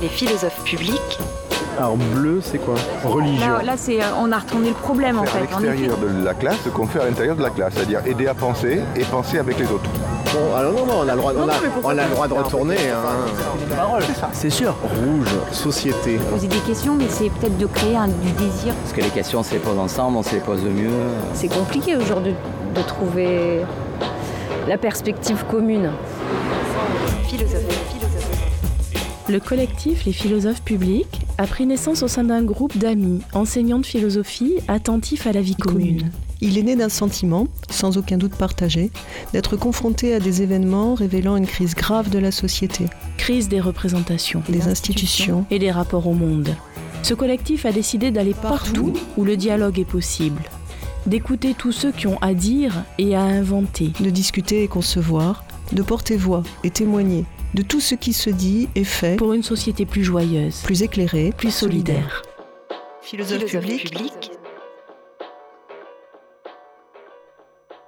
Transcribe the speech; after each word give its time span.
Les 0.00 0.08
philosophes 0.08 0.62
publics. 0.64 1.18
Alors 1.78 1.96
bleu, 1.96 2.40
c'est 2.42 2.58
quoi 2.58 2.74
Religion. 3.04 3.48
Là, 3.58 3.62
là, 3.62 3.74
c'est, 3.76 3.98
on 4.18 4.32
a 4.32 4.38
retourné 4.38 4.68
le 4.68 4.74
problème 4.74 5.18
en 5.18 5.24
fait. 5.24 5.38
à 5.38 5.40
l'extérieur 5.40 5.98
de 5.98 6.24
la 6.24 6.34
classe 6.34 6.58
ce 6.64 6.68
qu'on 6.68 6.86
fait 6.86 7.00
à 7.00 7.04
l'intérieur 7.04 7.36
de 7.36 7.42
la 7.42 7.50
classe, 7.50 7.74
c'est-à-dire 7.74 8.00
aider 8.06 8.26
à 8.26 8.34
penser 8.34 8.80
et 8.96 9.04
penser 9.04 9.38
avec 9.38 9.58
les 9.58 9.66
autres. 9.66 9.88
Bon, 10.32 10.54
alors 10.54 10.72
non, 10.72 10.86
non, 10.86 10.94
on 11.04 11.08
a 11.08 11.12
le 11.14 11.18
droit, 11.18 11.32
on 11.36 11.48
a, 11.48 11.52
on 11.82 11.88
a 11.98 12.04
le 12.04 12.10
droit 12.10 12.28
de 12.28 12.34
retourner. 12.34 12.76
Hein. 12.76 13.98
C'est 14.32 14.50
sûr. 14.50 14.74
Rouge, 14.82 15.28
société. 15.52 16.18
Poser 16.30 16.48
des 16.48 16.58
questions, 16.58 16.94
mais 16.94 17.08
c'est 17.08 17.30
peut-être 17.30 17.58
de 17.58 17.66
créer 17.66 17.96
un, 17.96 18.08
du 18.08 18.30
désir. 18.32 18.74
Parce 18.82 18.92
que 18.92 19.00
les 19.00 19.10
questions, 19.10 19.40
on 19.40 19.42
se 19.42 19.52
les 19.52 19.58
pose 19.58 19.78
ensemble, 19.78 20.16
on 20.16 20.22
se 20.22 20.34
les 20.34 20.40
pose 20.40 20.62
mieux. 20.62 20.90
C'est 21.34 21.48
compliqué 21.48 21.96
aujourd'hui 21.96 22.34
de 22.74 22.82
trouver 22.82 23.60
la 24.68 24.78
perspective 24.78 25.44
commune. 25.50 25.90
Philosophe. 27.24 27.79
Le 29.30 29.38
collectif 29.38 30.06
Les 30.06 30.12
philosophes 30.12 30.62
publics 30.62 31.20
a 31.38 31.46
pris 31.46 31.64
naissance 31.64 32.02
au 32.02 32.08
sein 32.08 32.24
d'un 32.24 32.42
groupe 32.42 32.76
d'amis, 32.76 33.20
enseignants 33.32 33.78
de 33.78 33.86
philosophie, 33.86 34.54
attentifs 34.66 35.24
à 35.28 35.32
la 35.32 35.40
vie 35.40 35.54
commune. 35.54 36.10
Il 36.40 36.58
est 36.58 36.64
né 36.64 36.74
d'un 36.74 36.88
sentiment, 36.88 37.46
sans 37.70 37.96
aucun 37.96 38.18
doute 38.18 38.34
partagé, 38.34 38.90
d'être 39.32 39.56
confronté 39.56 40.14
à 40.14 40.18
des 40.18 40.42
événements 40.42 40.94
révélant 40.94 41.36
une 41.36 41.46
crise 41.46 41.76
grave 41.76 42.10
de 42.10 42.18
la 42.18 42.32
société, 42.32 42.86
Crise 43.18 43.48
des 43.48 43.60
représentations, 43.60 44.42
des 44.48 44.66
institutions. 44.66 45.46
et 45.52 45.60
des 45.60 45.70
rapports 45.70 46.08
au 46.08 46.14
monde. 46.14 46.56
Ce 47.04 47.14
collectif 47.14 47.66
a 47.66 47.70
décidé 47.70 48.10
d'aller 48.10 48.34
partout 48.34 48.94
où 49.16 49.24
le 49.24 49.36
dialogue 49.36 49.78
est 49.78 49.84
possible, 49.84 50.42
d'écouter 51.06 51.54
tous 51.56 51.70
ceux 51.70 51.92
qui 51.92 52.08
ont 52.08 52.18
à 52.20 52.34
dire 52.34 52.82
et 52.98 53.14
à 53.14 53.22
inventer. 53.22 53.92
de 54.00 54.10
discuter 54.10 54.64
et 54.64 54.68
concevoir, 54.68 55.44
de 55.72 55.82
porter 55.82 56.16
voix 56.16 56.42
et 56.64 56.70
témoigner 56.70 57.26
de 57.54 57.62
tout 57.62 57.80
ce 57.80 57.94
qui 57.94 58.12
se 58.12 58.30
dit 58.30 58.68
et 58.74 58.84
fait, 58.84 59.16
pour 59.16 59.32
une 59.32 59.42
société 59.42 59.86
plus 59.86 60.04
joyeuse, 60.04 60.62
plus 60.62 60.82
éclairé, 60.82 61.32
plus 61.36 61.50
solidaire. 61.50 62.22
Philosophe 63.02 63.38
Philosophe 63.38 63.62
public, 63.62 63.90
public. 63.90 64.30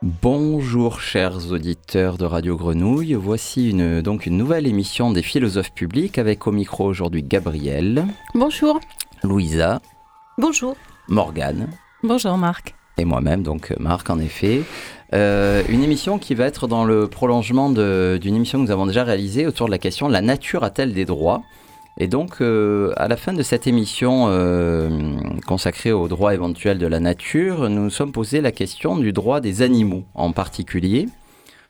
Bonjour 0.02 1.00
chers 1.00 1.52
auditeurs 1.52 2.18
de 2.18 2.24
Radio 2.24 2.56
Grenouille, 2.56 3.14
voici 3.14 3.70
une, 3.70 4.02
donc 4.02 4.26
une 4.26 4.36
nouvelle 4.36 4.66
émission 4.66 5.12
des 5.12 5.22
philosophes 5.22 5.72
publics 5.74 6.18
avec 6.18 6.46
au 6.46 6.52
micro 6.52 6.86
aujourd'hui 6.86 7.22
Gabriel, 7.22 8.06
Bonjour. 8.34 8.80
Louisa, 9.22 9.80
Bonjour. 10.38 10.76
Morgane 11.08 11.68
Bonjour 12.02 12.36
Marc. 12.36 12.74
Et 13.02 13.04
moi-même, 13.04 13.42
donc 13.42 13.74
Marc 13.78 14.08
en 14.08 14.18
effet. 14.18 14.62
Euh, 15.14 15.62
une 15.68 15.82
émission 15.82 16.18
qui 16.18 16.34
va 16.34 16.46
être 16.46 16.66
dans 16.66 16.84
le 16.84 17.06
prolongement 17.06 17.68
d'une 17.70 18.34
émission 18.34 18.58
que 18.58 18.64
nous 18.64 18.70
avons 18.70 18.86
déjà 18.86 19.04
réalisée 19.04 19.46
autour 19.46 19.66
de 19.66 19.70
la 19.70 19.78
question 19.78 20.08
la 20.08 20.22
nature 20.22 20.64
a-t-elle 20.64 20.94
des 20.94 21.04
droits? 21.04 21.42
Et 21.98 22.08
donc 22.08 22.40
euh, 22.40 22.94
à 22.96 23.06
la 23.08 23.18
fin 23.18 23.34
de 23.34 23.42
cette 23.42 23.66
émission 23.66 24.28
euh, 24.28 24.88
consacrée 25.46 25.92
aux 25.92 26.08
droits 26.08 26.32
éventuels 26.32 26.78
de 26.78 26.86
la 26.86 27.00
nature, 27.00 27.68
nous 27.68 27.84
nous 27.84 27.90
sommes 27.90 28.12
posé 28.12 28.40
la 28.40 28.52
question 28.52 28.96
du 28.96 29.12
droit 29.12 29.40
des 29.40 29.60
animaux 29.60 30.04
en 30.14 30.32
particulier, 30.32 31.08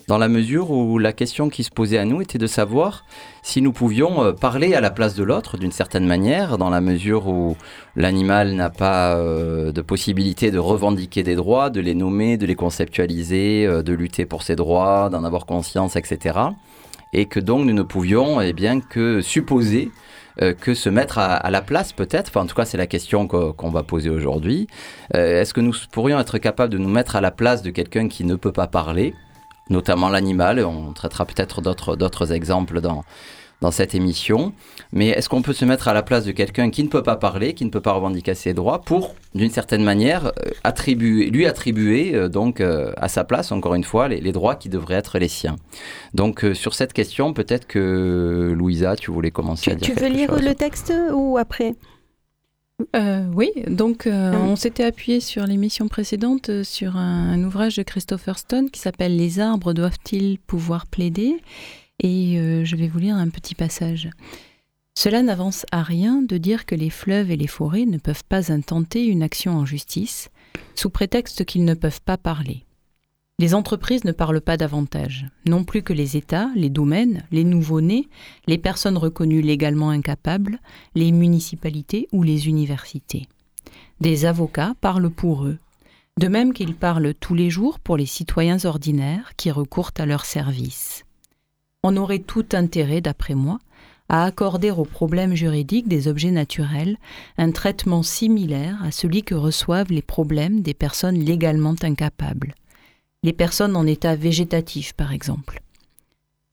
dans 0.08 0.18
la 0.18 0.28
mesure 0.28 0.70
où 0.70 0.98
la 0.98 1.12
question 1.12 1.48
qui 1.48 1.62
se 1.62 1.70
posait 1.70 1.98
à 1.98 2.04
nous 2.04 2.20
était 2.20 2.38
de 2.38 2.46
savoir 2.46 3.04
si 3.42 3.62
nous 3.62 3.72
pouvions 3.72 4.24
euh, 4.24 4.32
parler 4.32 4.74
à 4.74 4.80
la 4.80 4.90
place 4.90 5.14
de 5.14 5.22
l'autre 5.22 5.56
d'une 5.58 5.72
certaine 5.72 6.06
manière, 6.06 6.58
dans 6.58 6.70
la 6.70 6.80
mesure 6.80 7.28
où 7.28 7.56
l'animal 7.96 8.54
n'a 8.54 8.70
pas 8.70 9.16
euh, 9.16 9.72
de 9.72 9.80
possibilité 9.80 10.50
de 10.50 10.58
revendiquer 10.58 11.22
des 11.22 11.34
droits, 11.34 11.70
de 11.70 11.80
les 11.80 11.94
nommer, 11.94 12.36
de 12.36 12.46
les 12.46 12.54
conceptualiser, 12.54 13.64
euh, 13.66 13.82
de 13.82 13.92
lutter 13.92 14.26
pour 14.26 14.42
ses 14.42 14.56
droits, 14.56 15.08
d'en 15.10 15.24
avoir 15.24 15.46
conscience, 15.46 15.96
etc. 15.96 16.38
Et 17.12 17.26
que 17.26 17.40
donc 17.40 17.64
nous 17.64 17.74
ne 17.74 17.82
pouvions 17.82 18.40
eh 18.40 18.52
bien, 18.52 18.80
que 18.80 19.20
supposer 19.20 19.90
que 20.62 20.72
se 20.72 20.88
mettre 20.88 21.18
à, 21.18 21.50
la 21.50 21.60
place 21.60 21.92
peut-être, 21.92 22.28
enfin 22.30 22.40
en 22.40 22.46
tout 22.46 22.54
cas 22.54 22.64
c'est 22.64 22.78
la 22.78 22.86
question 22.86 23.26
qu'o- 23.26 23.52
qu'on 23.52 23.68
va 23.68 23.82
poser 23.82 24.08
aujourd'hui, 24.08 24.66
est-ce 25.12 25.52
que 25.52 25.60
nous 25.60 25.74
pourrions 25.90 26.18
être 26.18 26.38
capables 26.38 26.72
de 26.72 26.78
nous 26.78 26.88
mettre 26.88 27.16
à 27.16 27.20
la 27.20 27.30
place 27.30 27.60
de 27.60 27.68
quelqu'un 27.68 28.08
qui 28.08 28.24
ne 28.24 28.34
peut 28.34 28.50
pas 28.50 28.66
parler, 28.66 29.12
notamment 29.70 30.08
l'animal, 30.08 30.64
on 30.64 30.92
traitera 30.92 31.24
peut-être 31.24 31.60
d'autres 31.96 32.32
exemples 32.32 32.80
dans, 32.80 33.04
dans 33.62 33.70
cette 33.70 33.94
émission, 33.94 34.52
mais 34.92 35.08
est-ce 35.08 35.28
qu'on 35.28 35.40
peut 35.40 35.52
se 35.52 35.64
mettre 35.64 35.86
à 35.88 35.94
la 35.94 36.02
place 36.02 36.24
de 36.24 36.32
quelqu'un 36.32 36.68
qui 36.68 36.82
ne 36.82 36.88
peut 36.88 37.02
pas 37.02 37.16
parler, 37.16 37.54
qui 37.54 37.64
ne 37.64 37.70
peut 37.70 37.80
pas 37.80 37.92
revendiquer 37.92 38.34
ses 38.34 38.54
droits, 38.54 38.82
pour, 38.82 39.14
d'une 39.34 39.50
certaine 39.50 39.84
manière, 39.84 40.26
euh, 40.26 40.50
attribuer, 40.64 41.30
lui 41.30 41.46
attribuer 41.46 42.14
euh, 42.14 42.28
donc 42.28 42.60
euh, 42.60 42.92
à 42.96 43.08
sa 43.08 43.22
place, 43.24 43.52
encore 43.52 43.74
une 43.74 43.84
fois, 43.84 44.08
les, 44.08 44.20
les 44.20 44.32
droits 44.32 44.56
qui 44.56 44.68
devraient 44.68 44.96
être 44.96 45.18
les 45.18 45.28
siens? 45.28 45.56
Donc 46.12 46.44
euh, 46.44 46.54
sur 46.54 46.74
cette 46.74 46.92
question, 46.92 47.32
peut-être 47.32 47.66
que 47.66 48.52
Louisa, 48.54 48.96
tu 48.96 49.12
voulais 49.12 49.30
commencer 49.30 49.70
à 49.70 49.74
dire 49.76 49.86
Tu 49.86 49.98
veux 49.98 50.08
lire 50.08 50.30
chose. 50.30 50.42
le 50.42 50.54
texte 50.54 50.92
ou 51.12 51.38
après? 51.38 51.74
Euh, 52.96 53.26
oui, 53.34 53.50
donc 53.68 54.06
euh, 54.06 54.32
Hum. 54.32 54.48
on 54.48 54.56
s'était 54.56 54.84
appuyé 54.84 55.20
sur 55.20 55.46
l'émission 55.46 55.88
précédente 55.88 56.48
euh, 56.50 56.64
sur 56.64 56.96
un, 56.96 57.32
un 57.32 57.44
ouvrage 57.44 57.76
de 57.76 57.82
Christopher 57.82 58.38
Stone 58.38 58.70
qui 58.70 58.80
s'appelle 58.80 59.16
Les 59.16 59.40
arbres 59.40 59.72
doivent-ils 59.72 60.38
pouvoir 60.38 60.86
plaider? 60.86 61.36
Et 62.00 62.38
euh, 62.38 62.64
je 62.64 62.76
vais 62.76 62.88
vous 62.88 62.98
lire 62.98 63.16
un 63.16 63.28
petit 63.28 63.54
passage. 63.54 64.10
Cela 64.94 65.22
n'avance 65.22 65.64
à 65.72 65.82
rien 65.82 66.20
de 66.22 66.36
dire 66.36 66.66
que 66.66 66.74
les 66.74 66.90
fleuves 66.90 67.30
et 67.30 67.36
les 67.36 67.46
forêts 67.46 67.86
ne 67.86 67.98
peuvent 67.98 68.24
pas 68.28 68.52
intenter 68.52 69.04
une 69.06 69.22
action 69.22 69.52
en 69.56 69.64
justice, 69.64 70.28
sous 70.74 70.90
prétexte 70.90 71.44
qu'ils 71.44 71.64
ne 71.64 71.74
peuvent 71.74 72.02
pas 72.04 72.18
parler. 72.18 72.64
Les 73.38 73.54
entreprises 73.54 74.04
ne 74.04 74.12
parlent 74.12 74.40
pas 74.40 74.56
davantage, 74.56 75.26
non 75.46 75.64
plus 75.64 75.82
que 75.82 75.92
les 75.92 76.16
États, 76.16 76.50
les 76.54 76.70
domaines, 76.70 77.24
les 77.32 77.44
nouveau-nés, 77.44 78.08
les 78.46 78.58
personnes 78.58 78.98
reconnues 78.98 79.42
légalement 79.42 79.90
incapables, 79.90 80.60
les 80.94 81.10
municipalités 81.12 82.08
ou 82.12 82.22
les 82.22 82.48
universités. 82.48 83.26
Des 84.00 84.26
avocats 84.26 84.74
parlent 84.80 85.10
pour 85.10 85.44
eux, 85.44 85.58
de 86.20 86.28
même 86.28 86.52
qu'ils 86.52 86.74
parlent 86.74 87.14
tous 87.14 87.34
les 87.34 87.50
jours 87.50 87.80
pour 87.80 87.96
les 87.96 88.06
citoyens 88.06 88.64
ordinaires 88.64 89.32
qui 89.36 89.50
recourent 89.50 89.92
à 89.98 90.06
leur 90.06 90.24
service. 90.24 91.04
On 91.82 91.96
aurait 91.96 92.20
tout 92.20 92.46
intérêt, 92.52 93.00
d'après 93.00 93.34
moi, 93.34 93.58
à 94.08 94.24
accorder 94.24 94.70
aux 94.70 94.84
problèmes 94.84 95.34
juridiques 95.34 95.88
des 95.88 96.06
objets 96.06 96.30
naturels 96.30 96.98
un 97.38 97.50
traitement 97.50 98.02
similaire 98.02 98.78
à 98.84 98.90
celui 98.90 99.22
que 99.22 99.34
reçoivent 99.34 99.90
les 99.90 100.02
problèmes 100.02 100.60
des 100.60 100.74
personnes 100.74 101.18
légalement 101.18 101.74
incapables. 101.82 102.54
Les 103.24 103.32
personnes 103.32 103.76
en 103.76 103.86
état 103.86 104.16
végétatif, 104.16 104.94
par 104.94 105.12
exemple. 105.12 105.62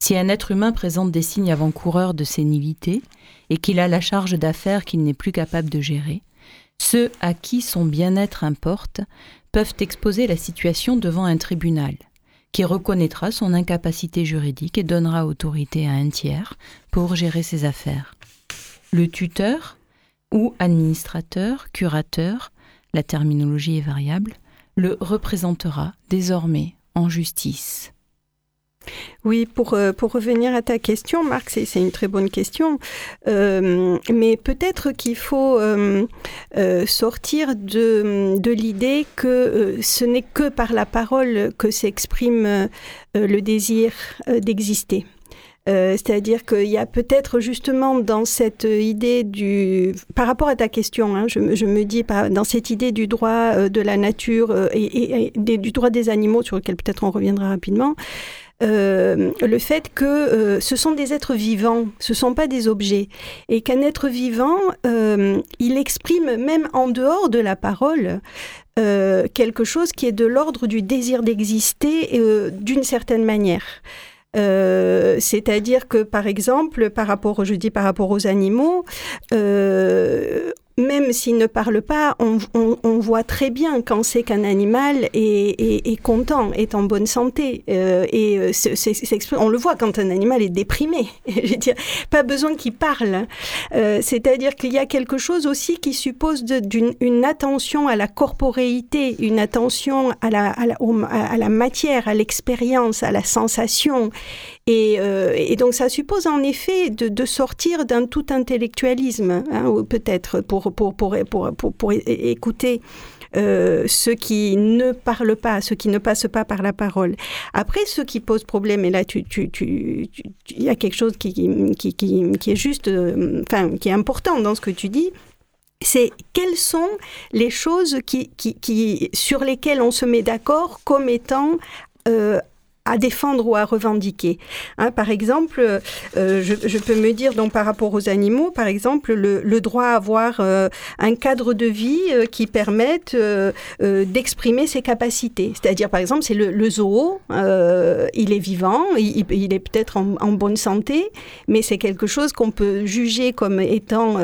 Si 0.02 0.16
un 0.16 0.28
être 0.28 0.52
humain 0.52 0.70
présente 0.70 1.10
des 1.10 1.22
signes 1.22 1.50
avant-coureurs 1.50 2.14
de 2.14 2.22
sénilité 2.22 3.02
et 3.50 3.56
qu'il 3.56 3.80
a 3.80 3.88
la 3.88 4.00
charge 4.00 4.38
d'affaires 4.38 4.84
qu'il 4.84 5.02
n'est 5.02 5.12
plus 5.12 5.32
capable 5.32 5.68
de 5.68 5.80
gérer, 5.80 6.22
ceux 6.78 7.10
à 7.20 7.34
qui 7.34 7.60
son 7.60 7.84
bien-être 7.84 8.44
importe 8.44 9.00
peuvent 9.52 9.74
exposer 9.80 10.28
la 10.28 10.36
situation 10.36 10.96
devant 10.96 11.24
un 11.24 11.36
tribunal, 11.36 11.96
qui 12.52 12.64
reconnaîtra 12.64 13.32
son 13.32 13.52
incapacité 13.52 14.24
juridique 14.24 14.78
et 14.78 14.84
donnera 14.84 15.26
autorité 15.26 15.88
à 15.88 15.92
un 15.92 16.08
tiers 16.08 16.54
pour 16.92 17.16
gérer 17.16 17.42
ses 17.42 17.64
affaires. 17.64 18.14
Le 18.92 19.08
tuteur 19.08 19.76
ou 20.32 20.54
administrateur, 20.60 21.72
curateur, 21.72 22.52
la 22.94 23.02
terminologie 23.02 23.78
est 23.78 23.82
variable, 23.82 24.34
le 24.80 24.96
représentera 25.00 25.92
désormais 26.08 26.74
en 26.94 27.08
justice. 27.08 27.92
Oui, 29.24 29.44
pour, 29.44 29.74
euh, 29.74 29.92
revenir 30.00 30.54
à 30.54 30.62
ta 30.62 30.78
question, 30.78 31.22
Marc, 31.22 31.50
c'est 31.50 31.66
une 31.74 31.90
très 31.90 32.08
bonne 32.08 32.30
question. 32.30 32.78
Euh, 33.28 33.98
mais 34.10 34.38
peut-être 34.38 34.92
qu'il 34.92 35.16
faut 35.16 35.60
euh, 35.60 36.06
sortir 36.86 37.54
de, 37.54 38.40
l'idée 38.50 39.06
que 39.16 39.76
ce 39.82 40.04
n'est 40.06 40.22
que 40.22 40.48
par 40.48 40.72
la 40.72 40.86
parole 40.86 41.52
que 41.58 41.70
s'exprime 41.70 42.68
le 43.14 43.40
désir 43.40 43.92
d'exister. 44.26 45.04
Euh, 45.68 45.92
C'est-à-dire 45.92 46.44
qu'il 46.44 46.66
y 46.68 46.78
a 46.78 46.86
peut-être 46.86 47.40
justement 47.40 47.98
dans 47.98 48.24
cette 48.24 48.64
idée 48.64 49.24
du... 49.24 49.94
Par 50.14 50.26
rapport 50.26 50.48
à 50.48 50.56
ta 50.56 50.68
question, 50.68 51.14
hein, 51.14 51.26
je, 51.28 51.38
me- 51.38 51.84
dis, 51.84 52.04
dans 52.30 52.44
cette 52.44 52.70
idée 52.70 52.92
du 52.92 53.06
droit 53.06 53.52
euh, 53.54 53.68
de 53.68 53.80
la 53.80 53.96
nature 53.96 54.50
euh, 54.50 54.68
et, 54.72 55.32
du 55.36 55.70
droit 55.72 55.90
des 55.90 56.08
animaux, 56.08 56.42
sur 56.42 56.56
lequel 56.56 56.76
peut-être 56.76 57.04
on 57.04 57.10
reviendra 57.10 57.48
rapidement, 57.48 57.94
le 58.62 59.58
fait 59.58 59.90
que 59.94 60.58
ce 60.60 60.76
sont 60.76 60.92
des 60.92 61.14
êtres 61.14 61.34
vivants, 61.34 61.86
ce 61.98 62.12
sont 62.12 62.34
pas 62.34 62.46
des 62.46 62.68
objets, 62.68 63.08
et 63.48 63.62
qu'un 63.62 63.80
être 63.80 64.08
vivant, 64.08 64.58
il 64.84 65.78
exprime 65.78 66.36
même 66.36 66.68
en 66.74 66.88
dehors 66.88 67.30
de 67.30 67.38
la 67.38 67.56
parole 67.56 68.20
quelque 68.76 69.64
chose 69.64 69.92
qui 69.92 70.06
est 70.06 70.12
de 70.12 70.26
l'ordre 70.26 70.66
du 70.66 70.82
désir 70.82 71.22
d'exister 71.22 72.20
d'une 72.52 72.82
certaine 72.82 73.24
manière. 73.24 73.64
Euh, 74.36 75.16
C'est-à-dire 75.18 75.88
que, 75.88 76.02
par 76.02 76.26
exemple, 76.26 76.90
par 76.90 77.06
rapport, 77.06 77.44
je 77.44 77.54
dis 77.54 77.70
par 77.70 77.84
rapport 77.84 78.10
aux 78.10 78.26
animaux, 78.26 78.84
euh, 79.34 80.52
même 80.80 81.12
s'il 81.12 81.36
ne 81.38 81.46
parle 81.46 81.82
pas, 81.82 82.16
on, 82.18 82.38
voit 83.00 83.22
très 83.22 83.50
bien 83.50 83.80
quand 83.80 84.02
c'est 84.02 84.22
qu'un 84.22 84.44
animal 84.44 85.08
est, 85.14 86.02
content, 86.02 86.52
est 86.52 86.74
en 86.74 86.82
bonne 86.82 87.06
santé. 87.06 87.64
Euh, 87.68 88.04
et 88.12 88.38
euh, 88.38 88.52
on 89.38 89.48
le 89.48 89.58
voit 89.58 89.76
quand 89.76 89.98
un 89.98 90.10
animal 90.10 90.42
est 90.42 90.50
déprimé. 90.50 91.08
Pas 92.10 92.22
besoin 92.22 92.54
qu'il 92.54 92.72
parle. 92.72 93.26
Euh, 93.74 94.00
c'est-à-dire 94.02 94.54
qu'il 94.54 94.72
y 94.72 94.78
a 94.78 94.86
quelque 94.86 95.18
chose 95.18 95.46
aussi 95.46 95.78
qui 95.78 95.94
suppose 95.94 96.44
d'une 96.44 97.24
attention 97.24 97.88
à 97.88 97.96
la 97.96 98.08
corporéité, 98.08 99.16
une 99.20 99.38
attention 99.38 100.10
à 100.20 100.30
la, 100.30 101.48
matière, 101.48 102.08
à 102.08 102.14
l'expérience, 102.14 103.02
à 103.02 103.12
la 103.12 103.24
sensation. 103.24 104.10
Et, 104.66 104.98
donc 105.58 105.74
ça 105.74 105.88
suppose 105.88 106.26
en 106.26 106.42
effet 106.42 106.90
de, 106.90 107.24
sortir 107.24 107.84
d'un 107.84 108.06
tout 108.06 108.26
intellectualisme, 108.30 109.42
hein, 109.52 109.84
peut-être 109.88 110.40
pour, 110.40 110.69
pour, 110.70 111.92
écouter. 111.92 112.80
Euh, 113.36 113.84
ceux 113.86 114.14
qui 114.14 114.56
ne 114.56 114.90
parlent 114.90 115.36
pas, 115.36 115.60
ceux 115.60 115.76
qui 115.76 115.88
ne 115.88 115.98
passent 115.98 116.26
pas 116.26 116.44
par 116.44 116.62
la 116.62 116.72
parole. 116.72 117.14
Après, 117.52 117.86
ce 117.86 118.02
qui 118.02 118.18
pose 118.18 118.42
problème, 118.42 118.84
et 118.84 118.90
là, 118.90 119.02
il 119.02 120.08
y 120.58 120.68
a 120.68 120.74
quelque 120.74 120.96
chose 120.96 121.16
qui, 121.16 121.28
est 121.38 122.56
juste, 122.56 122.88
euh, 122.88 123.42
enfin, 123.48 123.76
qui 123.76 123.88
est 123.88 123.92
important 123.92 124.40
dans 124.40 124.56
ce 124.56 124.60
que 124.60 124.72
tu 124.72 124.88
dis, 124.88 125.10
c'est 125.80 126.10
quelles 126.32 126.56
sont 126.56 126.88
les 127.32 127.50
choses 127.50 127.98
qui, 128.04 128.30
sur 129.14 129.44
lesquelles 129.44 129.80
on 129.80 129.92
se 129.92 130.06
met 130.06 130.22
d'accord 130.22 130.80
comme 130.84 131.08
étant 131.08 131.58
à 132.84 132.98
défendre 132.98 133.46
ou 133.46 133.56
à 133.56 133.64
revendiquer. 133.64 134.38
Hein, 134.78 134.90
par 134.90 135.10
exemple, 135.10 135.80
euh, 136.16 136.42
je, 136.42 136.78
peux 136.78 136.94
me 136.94 137.12
dire 137.12 137.34
donc 137.34 137.52
par 137.52 137.66
rapport 137.66 137.92
aux 137.92 138.08
animaux, 138.08 138.50
par 138.50 138.66
exemple, 138.66 139.12
le, 139.12 139.60
droit 139.60 139.84
à 139.84 139.96
avoir 139.96 140.36
euh, 140.40 140.68
un 140.98 141.14
cadre 141.14 141.52
de 141.52 141.66
vie 141.66 142.00
euh, 142.10 142.24
qui 142.24 142.46
permette 142.46 143.16
d'exprimer 143.80 144.66
ses 144.66 144.82
capacités. 144.82 145.52
C'est-à-dire, 145.54 145.90
par 145.90 146.00
exemple, 146.00 146.22
c'est 146.22 146.34
le, 146.34 146.70
zoo, 146.70 147.20
il 147.30 148.32
est 148.32 148.38
vivant, 148.38 148.84
il, 148.96 149.52
est 149.52 149.58
peut-être 149.58 149.96
en, 149.96 150.32
bonne 150.32 150.56
santé, 150.56 151.10
mais 151.48 151.60
c'est 151.62 151.78
quelque 151.78 152.06
chose 152.06 152.32
qu'on 152.32 152.50
peut 152.50 152.86
juger 152.86 153.32
comme 153.32 153.60
étant 153.60 154.16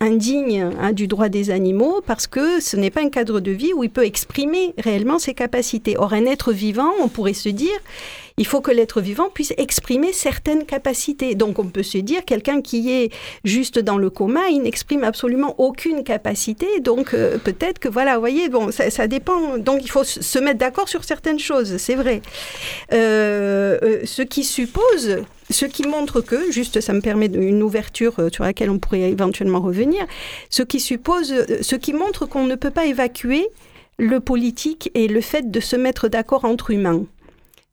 indigne 0.00 0.70
hein, 0.80 0.92
du 0.92 1.08
droit 1.08 1.28
des 1.28 1.50
animaux 1.50 2.00
parce 2.06 2.26
que 2.26 2.60
ce 2.60 2.76
n'est 2.76 2.90
pas 2.90 3.02
un 3.02 3.08
cadre 3.08 3.40
de 3.40 3.50
vie 3.50 3.72
où 3.74 3.82
il 3.82 3.90
peut 3.90 4.04
exprimer 4.04 4.74
réellement 4.78 5.18
ses 5.18 5.34
capacités. 5.34 5.96
Or, 5.98 6.12
un 6.12 6.26
être 6.26 6.52
vivant, 6.52 6.92
on 7.00 7.08
pourrait 7.08 7.34
se 7.34 7.48
dire, 7.48 7.76
il 8.38 8.46
faut 8.46 8.60
que 8.60 8.70
l'être 8.70 9.00
vivant 9.00 9.30
puisse 9.32 9.54
exprimer 9.56 10.12
certaines 10.12 10.66
capacités. 10.66 11.34
Donc 11.34 11.58
on 11.58 11.66
peut 11.66 11.82
se 11.82 11.98
dire, 11.98 12.24
quelqu'un 12.24 12.60
qui 12.60 12.92
est 12.92 13.10
juste 13.44 13.78
dans 13.78 13.96
le 13.96 14.10
coma, 14.10 14.48
il 14.50 14.62
n'exprime 14.62 15.04
absolument 15.04 15.54
aucune 15.58 16.04
capacité. 16.04 16.80
Donc 16.80 17.14
euh, 17.14 17.38
peut-être 17.38 17.78
que, 17.78 17.88
voilà, 17.88 18.14
vous 18.14 18.20
voyez, 18.20 18.48
bon, 18.48 18.70
ça, 18.70 19.06
dépend. 19.06 19.56
Donc 19.58 19.80
il 19.82 19.90
faut 19.90 20.04
se 20.04 20.38
mettre 20.38 20.58
d'accord 20.58 20.88
sur 20.88 21.04
certaines 21.04 21.38
choses, 21.38 21.78
c'est 21.78 21.94
vrai. 21.94 22.20
Euh, 22.92 23.78
euh, 23.82 24.00
ce 24.04 24.22
qui 24.22 24.44
suppose 24.44 25.18
ce 25.48 25.64
qui 25.64 25.86
montre 25.86 26.20
que, 26.20 26.50
juste 26.50 26.80
ça 26.80 26.92
me 26.92 27.00
permet 27.00 27.26
une 27.26 27.62
ouverture 27.62 28.14
sur 28.32 28.42
laquelle 28.42 28.68
on 28.68 28.80
pourrait 28.80 29.02
éventuellement 29.02 29.60
revenir, 29.60 30.04
ce 30.50 30.64
qui 30.64 30.80
suppose, 30.80 31.32
ce 31.60 31.76
qui 31.76 31.92
montre 31.92 32.26
qu'on 32.26 32.46
ne 32.46 32.56
peut 32.56 32.72
pas 32.72 32.86
évacuer 32.86 33.46
le 33.98 34.18
politique 34.18 34.90
et 34.94 35.06
le 35.06 35.20
fait 35.20 35.50
de 35.50 35.60
se 35.60 35.76
mettre 35.76 36.08
d'accord 36.08 36.44
entre 36.44 36.70
humains. 36.70 37.06